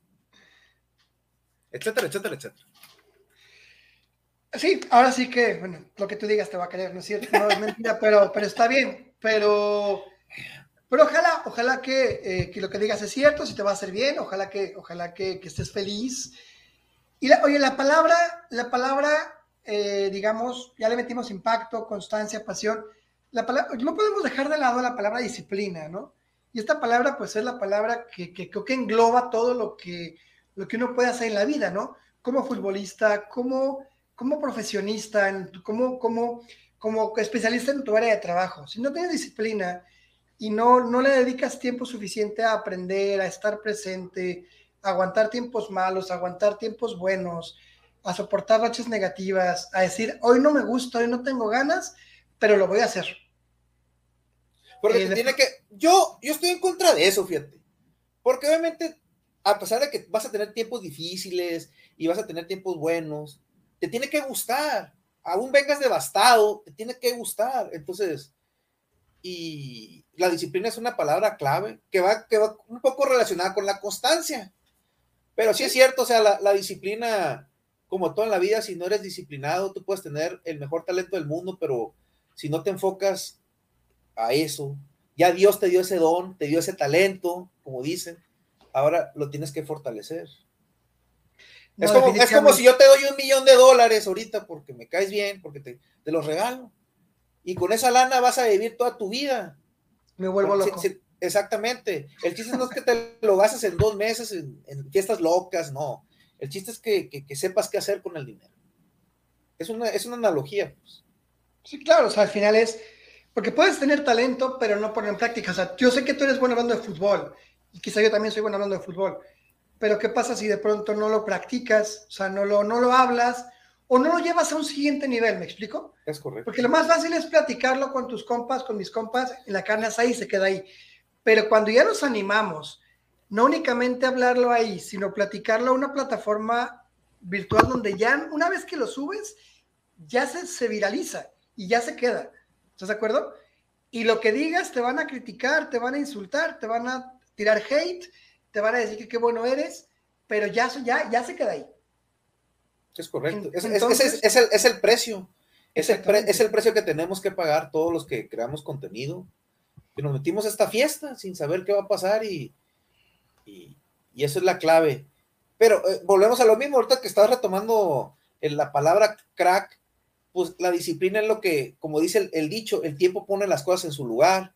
etcétera, 1.70 2.06
etcétera, 2.06 2.34
etcétera. 2.34 2.66
Sí, 4.52 4.80
ahora 4.90 5.12
sí 5.12 5.28
que, 5.28 5.54
bueno, 5.58 5.90
lo 5.96 6.06
que 6.06 6.16
tú 6.16 6.26
digas 6.26 6.48
te 6.48 6.56
va 6.56 6.64
a 6.64 6.68
caer, 6.68 6.94
¿no 6.94 7.00
es 7.00 7.06
cierto? 7.06 7.38
No 7.38 7.48
es 7.48 7.58
mentira, 7.58 7.98
pero, 8.00 8.30
pero 8.32 8.46
está 8.46 8.68
bien, 8.68 9.14
pero, 9.20 10.04
pero 10.88 11.02
ojalá, 11.02 11.42
ojalá 11.44 11.82
que, 11.82 12.20
eh, 12.22 12.50
que, 12.50 12.60
lo 12.60 12.70
que 12.70 12.78
digas 12.78 13.02
es 13.02 13.10
cierto, 13.10 13.44
si 13.44 13.54
te 13.54 13.62
va 13.62 13.70
a 13.70 13.74
hacer 13.74 13.90
bien, 13.90 14.18
ojalá 14.18 14.48
que, 14.48 14.74
ojalá 14.76 15.12
que, 15.12 15.40
que 15.40 15.48
estés 15.48 15.72
feliz. 15.72 16.32
Y 17.20 17.28
la, 17.28 17.42
oye, 17.44 17.58
la 17.58 17.76
palabra, 17.76 18.46
la 18.50 18.70
palabra 18.70 19.36
eh, 19.68 20.10
digamos, 20.12 20.72
ya 20.78 20.88
le 20.88 20.94
metimos 20.94 21.30
impacto, 21.30 21.86
constancia, 21.86 22.44
pasión. 22.44 22.84
La 23.32 23.44
palabra, 23.44 23.74
no 23.76 23.96
podemos 23.96 24.22
dejar 24.22 24.48
de 24.48 24.58
lado 24.58 24.80
la 24.80 24.94
palabra 24.94 25.18
disciplina, 25.18 25.88
¿no? 25.88 26.14
Y 26.52 26.60
esta 26.60 26.80
palabra, 26.80 27.18
pues 27.18 27.34
es 27.34 27.44
la 27.44 27.58
palabra 27.58 28.06
que, 28.06 28.32
creo 28.32 28.64
que 28.64 28.74
engloba 28.74 29.28
todo 29.28 29.54
lo 29.54 29.76
que, 29.76 30.16
lo 30.54 30.68
que 30.68 30.76
uno 30.76 30.94
puede 30.94 31.08
hacer 31.08 31.28
en 31.28 31.34
la 31.34 31.44
vida, 31.44 31.70
¿no? 31.70 31.96
Como 32.22 32.44
futbolista, 32.44 33.28
como, 33.28 33.84
como 34.16 34.40
profesionista, 34.40 35.48
como, 35.62 35.98
como, 35.98 36.42
como 36.78 37.16
especialista 37.18 37.70
en 37.70 37.84
tu 37.84 37.96
área 37.96 38.14
de 38.14 38.20
trabajo. 38.20 38.66
Si 38.66 38.80
no 38.80 38.92
tienes 38.92 39.12
disciplina 39.12 39.84
y 40.38 40.50
no, 40.50 40.80
no 40.80 41.02
le 41.02 41.10
dedicas 41.10 41.60
tiempo 41.60 41.84
suficiente 41.84 42.42
a 42.42 42.54
aprender, 42.54 43.20
a 43.20 43.26
estar 43.26 43.60
presente, 43.60 44.48
a 44.82 44.90
aguantar 44.90 45.28
tiempos 45.28 45.70
malos, 45.70 46.10
a 46.10 46.14
aguantar 46.14 46.58
tiempos 46.58 46.98
buenos, 46.98 47.58
a 48.02 48.14
soportar 48.14 48.60
rachas 48.60 48.88
negativas, 48.88 49.68
a 49.72 49.82
decir, 49.82 50.18
hoy 50.22 50.40
no 50.40 50.50
me 50.50 50.64
gusta, 50.64 50.98
hoy 50.98 51.08
no 51.08 51.22
tengo 51.22 51.48
ganas, 51.48 51.94
pero 52.38 52.56
lo 52.56 52.66
voy 52.66 52.80
a 52.80 52.84
hacer. 52.86 53.06
Porque 54.80 55.04
eh, 55.04 55.10
tiene 55.10 55.34
que, 55.34 55.44
yo, 55.70 56.18
yo 56.22 56.32
estoy 56.32 56.50
en 56.50 56.60
contra 56.60 56.94
de 56.94 57.06
eso, 57.06 57.26
fíjate. 57.26 57.60
Porque 58.22 58.46
obviamente, 58.46 58.98
a 59.44 59.58
pesar 59.58 59.80
de 59.80 59.90
que 59.90 60.06
vas 60.08 60.24
a 60.24 60.30
tener 60.30 60.52
tiempos 60.52 60.80
difíciles 60.80 61.70
y 61.96 62.06
vas 62.06 62.18
a 62.18 62.26
tener 62.26 62.46
tiempos 62.46 62.76
buenos, 62.76 63.42
te 63.78 63.88
tiene 63.88 64.08
que 64.08 64.20
gustar. 64.20 64.94
Aún 65.22 65.52
vengas 65.52 65.80
devastado, 65.80 66.62
te 66.64 66.72
tiene 66.72 66.98
que 66.98 67.12
gustar. 67.12 67.70
Entonces, 67.72 68.32
y 69.22 70.04
la 70.14 70.28
disciplina 70.28 70.68
es 70.68 70.78
una 70.78 70.96
palabra 70.96 71.36
clave 71.36 71.80
que 71.90 72.00
va, 72.00 72.26
que 72.26 72.38
va 72.38 72.56
un 72.68 72.80
poco 72.80 73.04
relacionada 73.06 73.54
con 73.54 73.66
la 73.66 73.80
constancia. 73.80 74.52
Pero 75.34 75.52
sí 75.52 75.64
es 75.64 75.72
cierto, 75.72 76.02
o 76.02 76.06
sea, 76.06 76.22
la, 76.22 76.40
la 76.40 76.52
disciplina 76.52 77.50
como 77.88 78.14
todo 78.14 78.24
en 78.24 78.30
la 78.30 78.38
vida, 78.38 78.62
si 78.62 78.76
no 78.76 78.86
eres 78.86 79.02
disciplinado, 79.02 79.72
tú 79.72 79.84
puedes 79.84 80.02
tener 80.02 80.40
el 80.44 80.58
mejor 80.58 80.84
talento 80.84 81.16
del 81.16 81.26
mundo, 81.26 81.56
pero 81.60 81.94
si 82.34 82.48
no 82.48 82.62
te 82.62 82.70
enfocas 82.70 83.40
a 84.16 84.32
eso, 84.32 84.76
ya 85.16 85.32
Dios 85.32 85.60
te 85.60 85.68
dio 85.68 85.80
ese 85.80 85.96
don, 85.96 86.36
te 86.36 86.46
dio 86.46 86.58
ese 86.58 86.72
talento, 86.72 87.50
como 87.62 87.82
dicen, 87.82 88.18
ahora 88.72 89.12
lo 89.14 89.30
tienes 89.30 89.52
que 89.52 89.64
fortalecer. 89.64 90.28
Es, 91.78 92.30
como, 92.32 92.52
si 92.52 92.64
yo 92.64 92.76
te 92.76 92.86
doy 92.86 93.04
un 93.10 93.16
millón 93.16 93.44
de 93.44 93.54
dólares 93.54 94.06
ahorita 94.06 94.46
porque 94.46 94.72
me 94.72 94.88
caes 94.88 95.10
bien, 95.10 95.42
porque 95.42 95.60
te, 95.60 95.78
te 96.04 96.12
los 96.12 96.24
regalo. 96.24 96.72
Y 97.44 97.54
con 97.54 97.72
esa 97.72 97.90
lana 97.90 98.20
vas 98.20 98.38
a 98.38 98.48
vivir 98.48 98.76
toda 98.76 98.96
tu 98.96 99.08
vida. 99.08 99.58
Me 100.16 100.28
vuelvo 100.28 100.56
loco. 100.56 100.80
exactamente. 101.20 102.08
El 102.22 102.34
chiste 102.34 102.56
no 102.56 102.64
es 102.64 102.70
que 102.70 102.80
te 102.80 103.18
lo 103.20 103.36
gastes 103.36 103.64
en 103.64 103.76
dos 103.76 103.94
meses 103.94 104.32
en 104.32 104.90
fiestas 104.90 105.20
locas, 105.20 105.72
no. 105.72 106.06
El 106.38 106.48
chiste 106.48 106.70
es 106.70 106.78
que, 106.78 107.24
sepas 107.34 107.68
qué 107.68 107.78
hacer 107.78 108.02
con 108.02 108.16
el 108.16 108.26
dinero. 108.26 108.52
Es 109.58 109.68
una, 109.70 109.88
es 109.88 110.04
una 110.06 110.16
analogía. 110.16 110.74
Pues. 110.74 111.04
Sí, 111.64 111.82
claro, 111.82 112.08
o 112.08 112.10
sea, 112.10 112.24
al 112.24 112.28
final 112.28 112.56
es, 112.56 112.78
porque 113.32 113.52
puedes 113.52 113.78
tener 113.78 114.04
talento, 114.04 114.58
pero 114.58 114.78
no 114.78 114.92
poner 114.92 115.10
en 115.10 115.16
práctica. 115.16 115.52
O 115.52 115.54
sea, 115.54 115.74
yo 115.76 115.90
sé 115.90 116.04
que 116.04 116.14
tú 116.14 116.24
eres 116.24 116.38
bueno 116.38 116.52
hablando 116.52 116.74
de 116.74 116.82
fútbol, 116.82 117.34
y 117.72 117.80
quizá 117.80 118.02
yo 118.02 118.10
también 118.10 118.32
soy 118.32 118.42
bueno 118.42 118.56
hablando 118.56 118.76
de 118.76 118.84
fútbol, 118.84 119.18
pero 119.78 119.98
¿qué 119.98 120.08
pasa 120.08 120.36
si 120.36 120.46
de 120.46 120.58
pronto 120.58 120.94
no 120.94 121.08
lo 121.08 121.24
practicas, 121.24 122.06
o 122.08 122.10
sea, 122.10 122.28
no 122.28 122.44
lo, 122.44 122.64
no 122.64 122.80
lo 122.80 122.92
hablas 122.92 123.46
o 123.88 123.98
no 123.98 124.16
lo 124.16 124.18
llevas 124.18 124.52
a 124.52 124.56
un 124.56 124.64
siguiente 124.64 125.06
nivel, 125.06 125.38
¿me 125.38 125.44
explico? 125.44 125.94
Es 126.04 126.18
correcto. 126.18 126.46
Porque 126.46 126.62
lo 126.62 126.68
más 126.68 126.86
fácil 126.86 127.12
es 127.12 127.26
platicarlo 127.26 127.92
con 127.92 128.08
tus 128.08 128.24
compas, 128.24 128.64
con 128.64 128.76
mis 128.76 128.90
compas, 128.90 129.32
en 129.46 129.52
la 129.52 129.62
carne 129.62 129.88
ahí 129.96 130.14
se 130.14 130.26
queda 130.26 130.46
ahí. 130.46 130.64
Pero 131.22 131.48
cuando 131.48 131.70
ya 131.70 131.84
nos 131.84 132.02
animamos, 132.02 132.80
no 133.28 133.44
únicamente 133.44 134.06
hablarlo 134.06 134.50
ahí, 134.50 134.80
sino 134.80 135.12
platicarlo 135.12 135.70
a 135.70 135.74
una 135.74 135.92
plataforma 135.92 136.84
virtual 137.20 137.68
donde 137.68 137.96
ya 137.96 138.28
una 138.30 138.48
vez 138.48 138.64
que 138.64 138.76
lo 138.76 138.86
subes, 138.86 139.36
ya 140.06 140.26
se, 140.26 140.46
se 140.46 140.68
viraliza 140.68 141.30
y 141.54 141.68
ya 141.68 141.80
se 141.80 141.96
queda. 141.96 142.30
¿Estás 142.72 142.88
de 142.88 142.94
acuerdo? 142.94 143.34
Y 143.90 144.04
lo 144.04 144.20
que 144.20 144.32
digas 144.32 144.72
te 144.72 144.80
van 144.80 144.98
a 144.98 145.06
criticar, 145.06 145.70
te 145.70 145.78
van 145.78 145.94
a 145.94 145.98
insultar, 145.98 146.58
te 146.58 146.66
van 146.66 146.88
a 146.88 147.18
tirar 147.34 147.62
hate, 147.70 148.10
te 148.50 148.60
van 148.60 148.74
a 148.74 148.78
decir 148.78 148.98
que 148.98 149.08
qué 149.08 149.18
bueno 149.18 149.44
eres, 149.44 149.88
pero 150.26 150.46
ya, 150.46 150.70
ya, 150.84 151.10
ya 151.10 151.24
se 151.24 151.36
queda 151.36 151.52
ahí. 151.52 151.66
Es 152.96 153.08
correcto. 153.08 153.50
es, 153.52 153.64
es, 153.64 154.36
el, 154.36 154.48
es, 154.52 154.64
el, 154.64 154.80
precio. 154.80 155.28
Es 155.74 155.90
el, 155.90 156.00
es 156.14 156.40
el 156.40 156.50
precio 156.50 156.72
que 156.72 156.82
tenemos 156.82 157.20
que 157.20 157.30
pagar 157.30 157.70
todos 157.70 157.92
los 157.92 158.06
que 158.06 158.28
creamos 158.28 158.62
contenido. 158.62 159.26
Que 159.94 160.02
nos 160.02 160.12
metimos 160.12 160.46
a 160.46 160.48
esta 160.48 160.68
fiesta 160.68 161.14
sin 161.14 161.36
saber 161.36 161.64
qué 161.64 161.72
va 161.72 161.82
a 161.82 161.88
pasar 161.88 162.24
y, 162.24 162.54
y, 163.44 163.76
y 164.14 164.24
eso 164.24 164.38
es 164.38 164.44
la 164.44 164.58
clave. 164.58 165.06
Pero 165.58 165.86
eh, 165.88 166.00
volvemos 166.04 166.40
a 166.40 166.44
lo 166.44 166.56
mismo, 166.56 166.76
ahorita 166.76 167.00
que 167.00 167.08
estás 167.08 167.28
retomando 167.28 168.16
la 168.40 168.72
palabra 168.72 169.16
crack, 169.34 169.80
pues 170.32 170.54
la 170.58 170.70
disciplina 170.70 171.20
es 171.20 171.28
lo 171.28 171.40
que, 171.40 171.76
como 171.78 172.00
dice 172.00 172.28
el, 172.32 172.48
dicho, 172.50 172.82
el 172.82 172.96
tiempo 172.96 173.26
pone 173.26 173.46
las 173.46 173.62
cosas 173.62 173.86
en 173.86 173.92
su 173.92 174.06
lugar. 174.06 174.52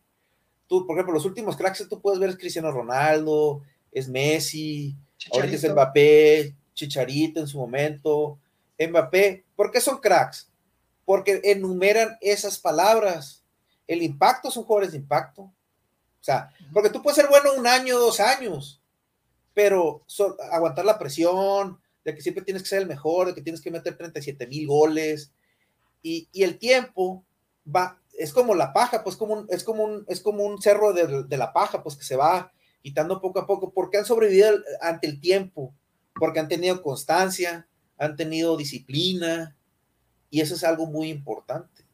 Tú, 0.67 0.85
por 0.85 0.95
ejemplo, 0.95 1.13
los 1.13 1.25
últimos 1.25 1.57
cracks 1.57 1.87
tú 1.89 1.99
puedes 2.01 2.19
ver 2.19 2.29
es 2.29 2.37
Cristiano 2.37 2.71
Ronaldo, 2.71 3.63
es 3.91 4.07
Messi, 4.07 4.95
ahorita 5.31 5.55
es 5.55 5.71
Mbappé, 5.71 6.55
Chicharito 6.73 7.39
en 7.39 7.47
su 7.47 7.57
momento, 7.57 8.39
Mbappé. 8.79 9.45
¿Por 9.55 9.71
qué 9.71 9.81
son 9.81 9.99
cracks? 9.99 10.49
Porque 11.05 11.41
enumeran 11.43 12.17
esas 12.21 12.57
palabras. 12.57 13.43
El 13.87 14.01
impacto 14.01 14.49
son 14.49 14.63
jugadores 14.63 14.91
de 14.91 14.99
impacto. 14.99 15.41
O 15.43 16.23
sea, 16.23 16.53
porque 16.71 16.89
tú 16.89 17.01
puedes 17.01 17.17
ser 17.17 17.27
bueno 17.27 17.53
un 17.57 17.65
año, 17.65 17.97
dos 17.97 18.19
años, 18.19 18.79
pero 19.53 20.05
aguantar 20.51 20.85
la 20.85 20.99
presión, 20.99 21.79
de 22.05 22.15
que 22.15 22.21
siempre 22.21 22.43
tienes 22.43 22.63
que 22.63 22.69
ser 22.69 22.81
el 22.81 22.87
mejor, 22.87 23.27
de 23.27 23.33
que 23.33 23.41
tienes 23.41 23.61
que 23.61 23.71
meter 23.71 23.97
37 23.97 24.47
mil 24.47 24.67
goles, 24.67 25.31
y, 26.03 26.29
el 26.33 26.57
tiempo 26.57 27.23
va, 27.67 27.99
es 28.17 28.33
como 28.33 28.55
la 28.55 28.73
paja, 28.73 29.03
pues 29.03 29.15
como 29.15 29.33
un, 29.33 29.47
es, 29.49 29.63
como 29.63 29.83
un, 29.83 30.05
es 30.07 30.21
como 30.21 30.43
un 30.43 30.61
cerro 30.61 30.93
de, 30.93 31.23
de, 31.23 31.37
la 31.37 31.53
paja, 31.53 31.83
pues 31.83 31.95
que 31.95 32.03
se 32.03 32.15
va 32.15 32.51
quitando 32.81 33.21
poco 33.21 33.39
a 33.39 33.47
poco, 33.47 33.71
porque 33.73 33.97
han 33.97 34.05
sobrevivido 34.05 34.59
ante 34.81 35.07
el 35.07 35.19
tiempo, 35.19 35.73
porque 36.15 36.39
han 36.39 36.47
tenido 36.47 36.81
constancia, 36.81 37.67
han 37.97 38.15
tenido 38.15 38.57
disciplina, 38.57 39.55
y 40.29 40.41
eso 40.41 40.55
es 40.55 40.63
algo 40.63 40.87
muy 40.87 41.09
importante. 41.09 41.85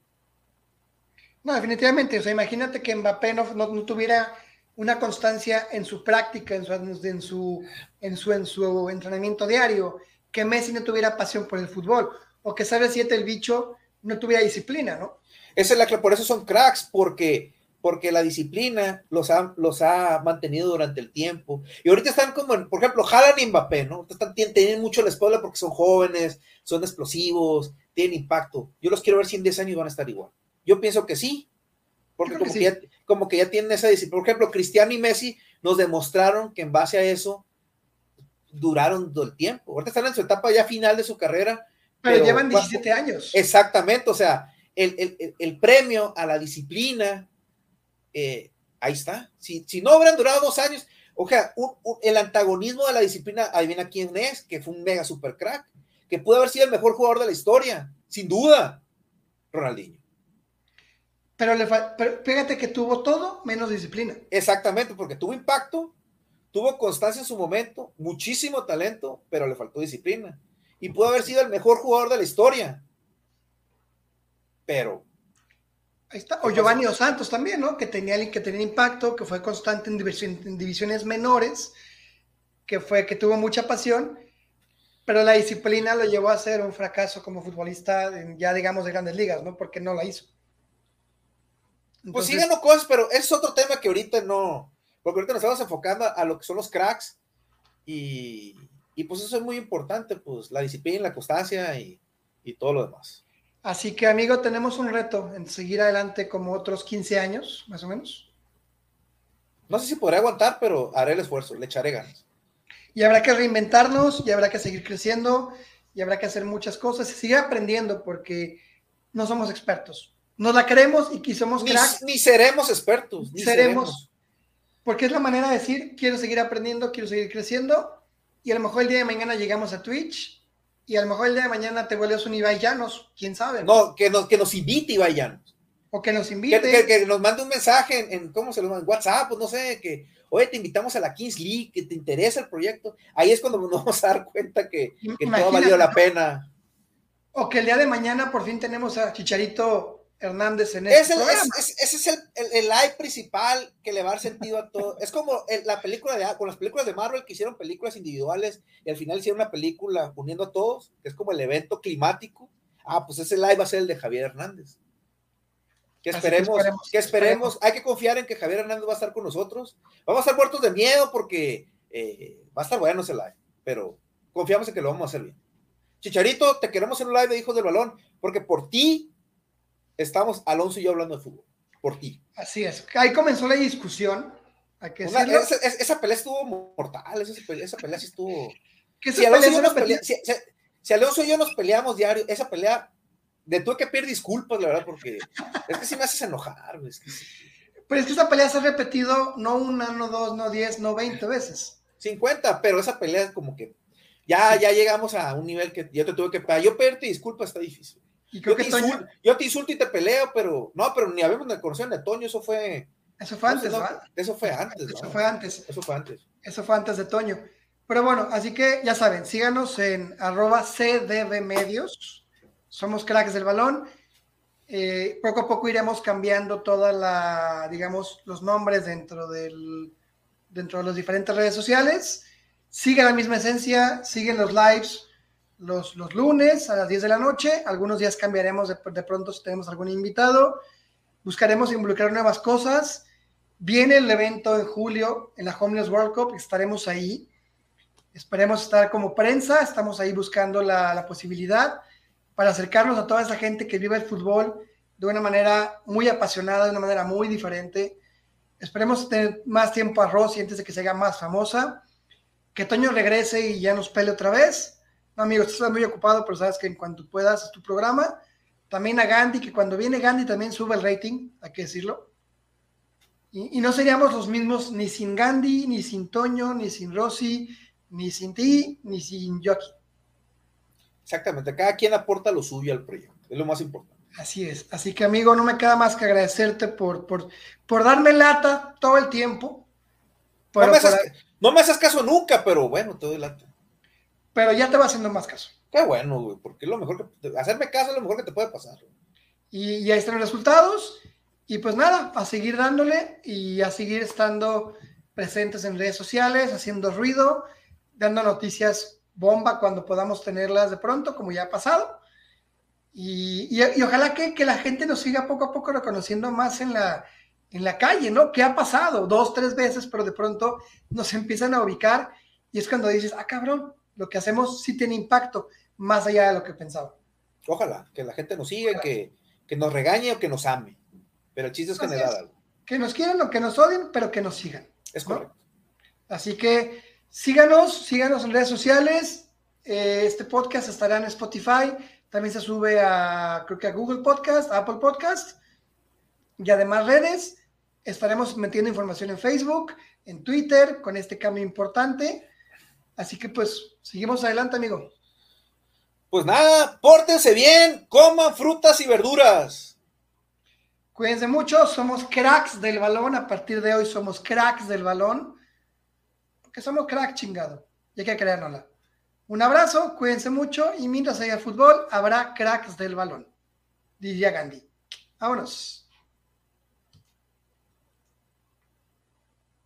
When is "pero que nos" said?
333.91-334.35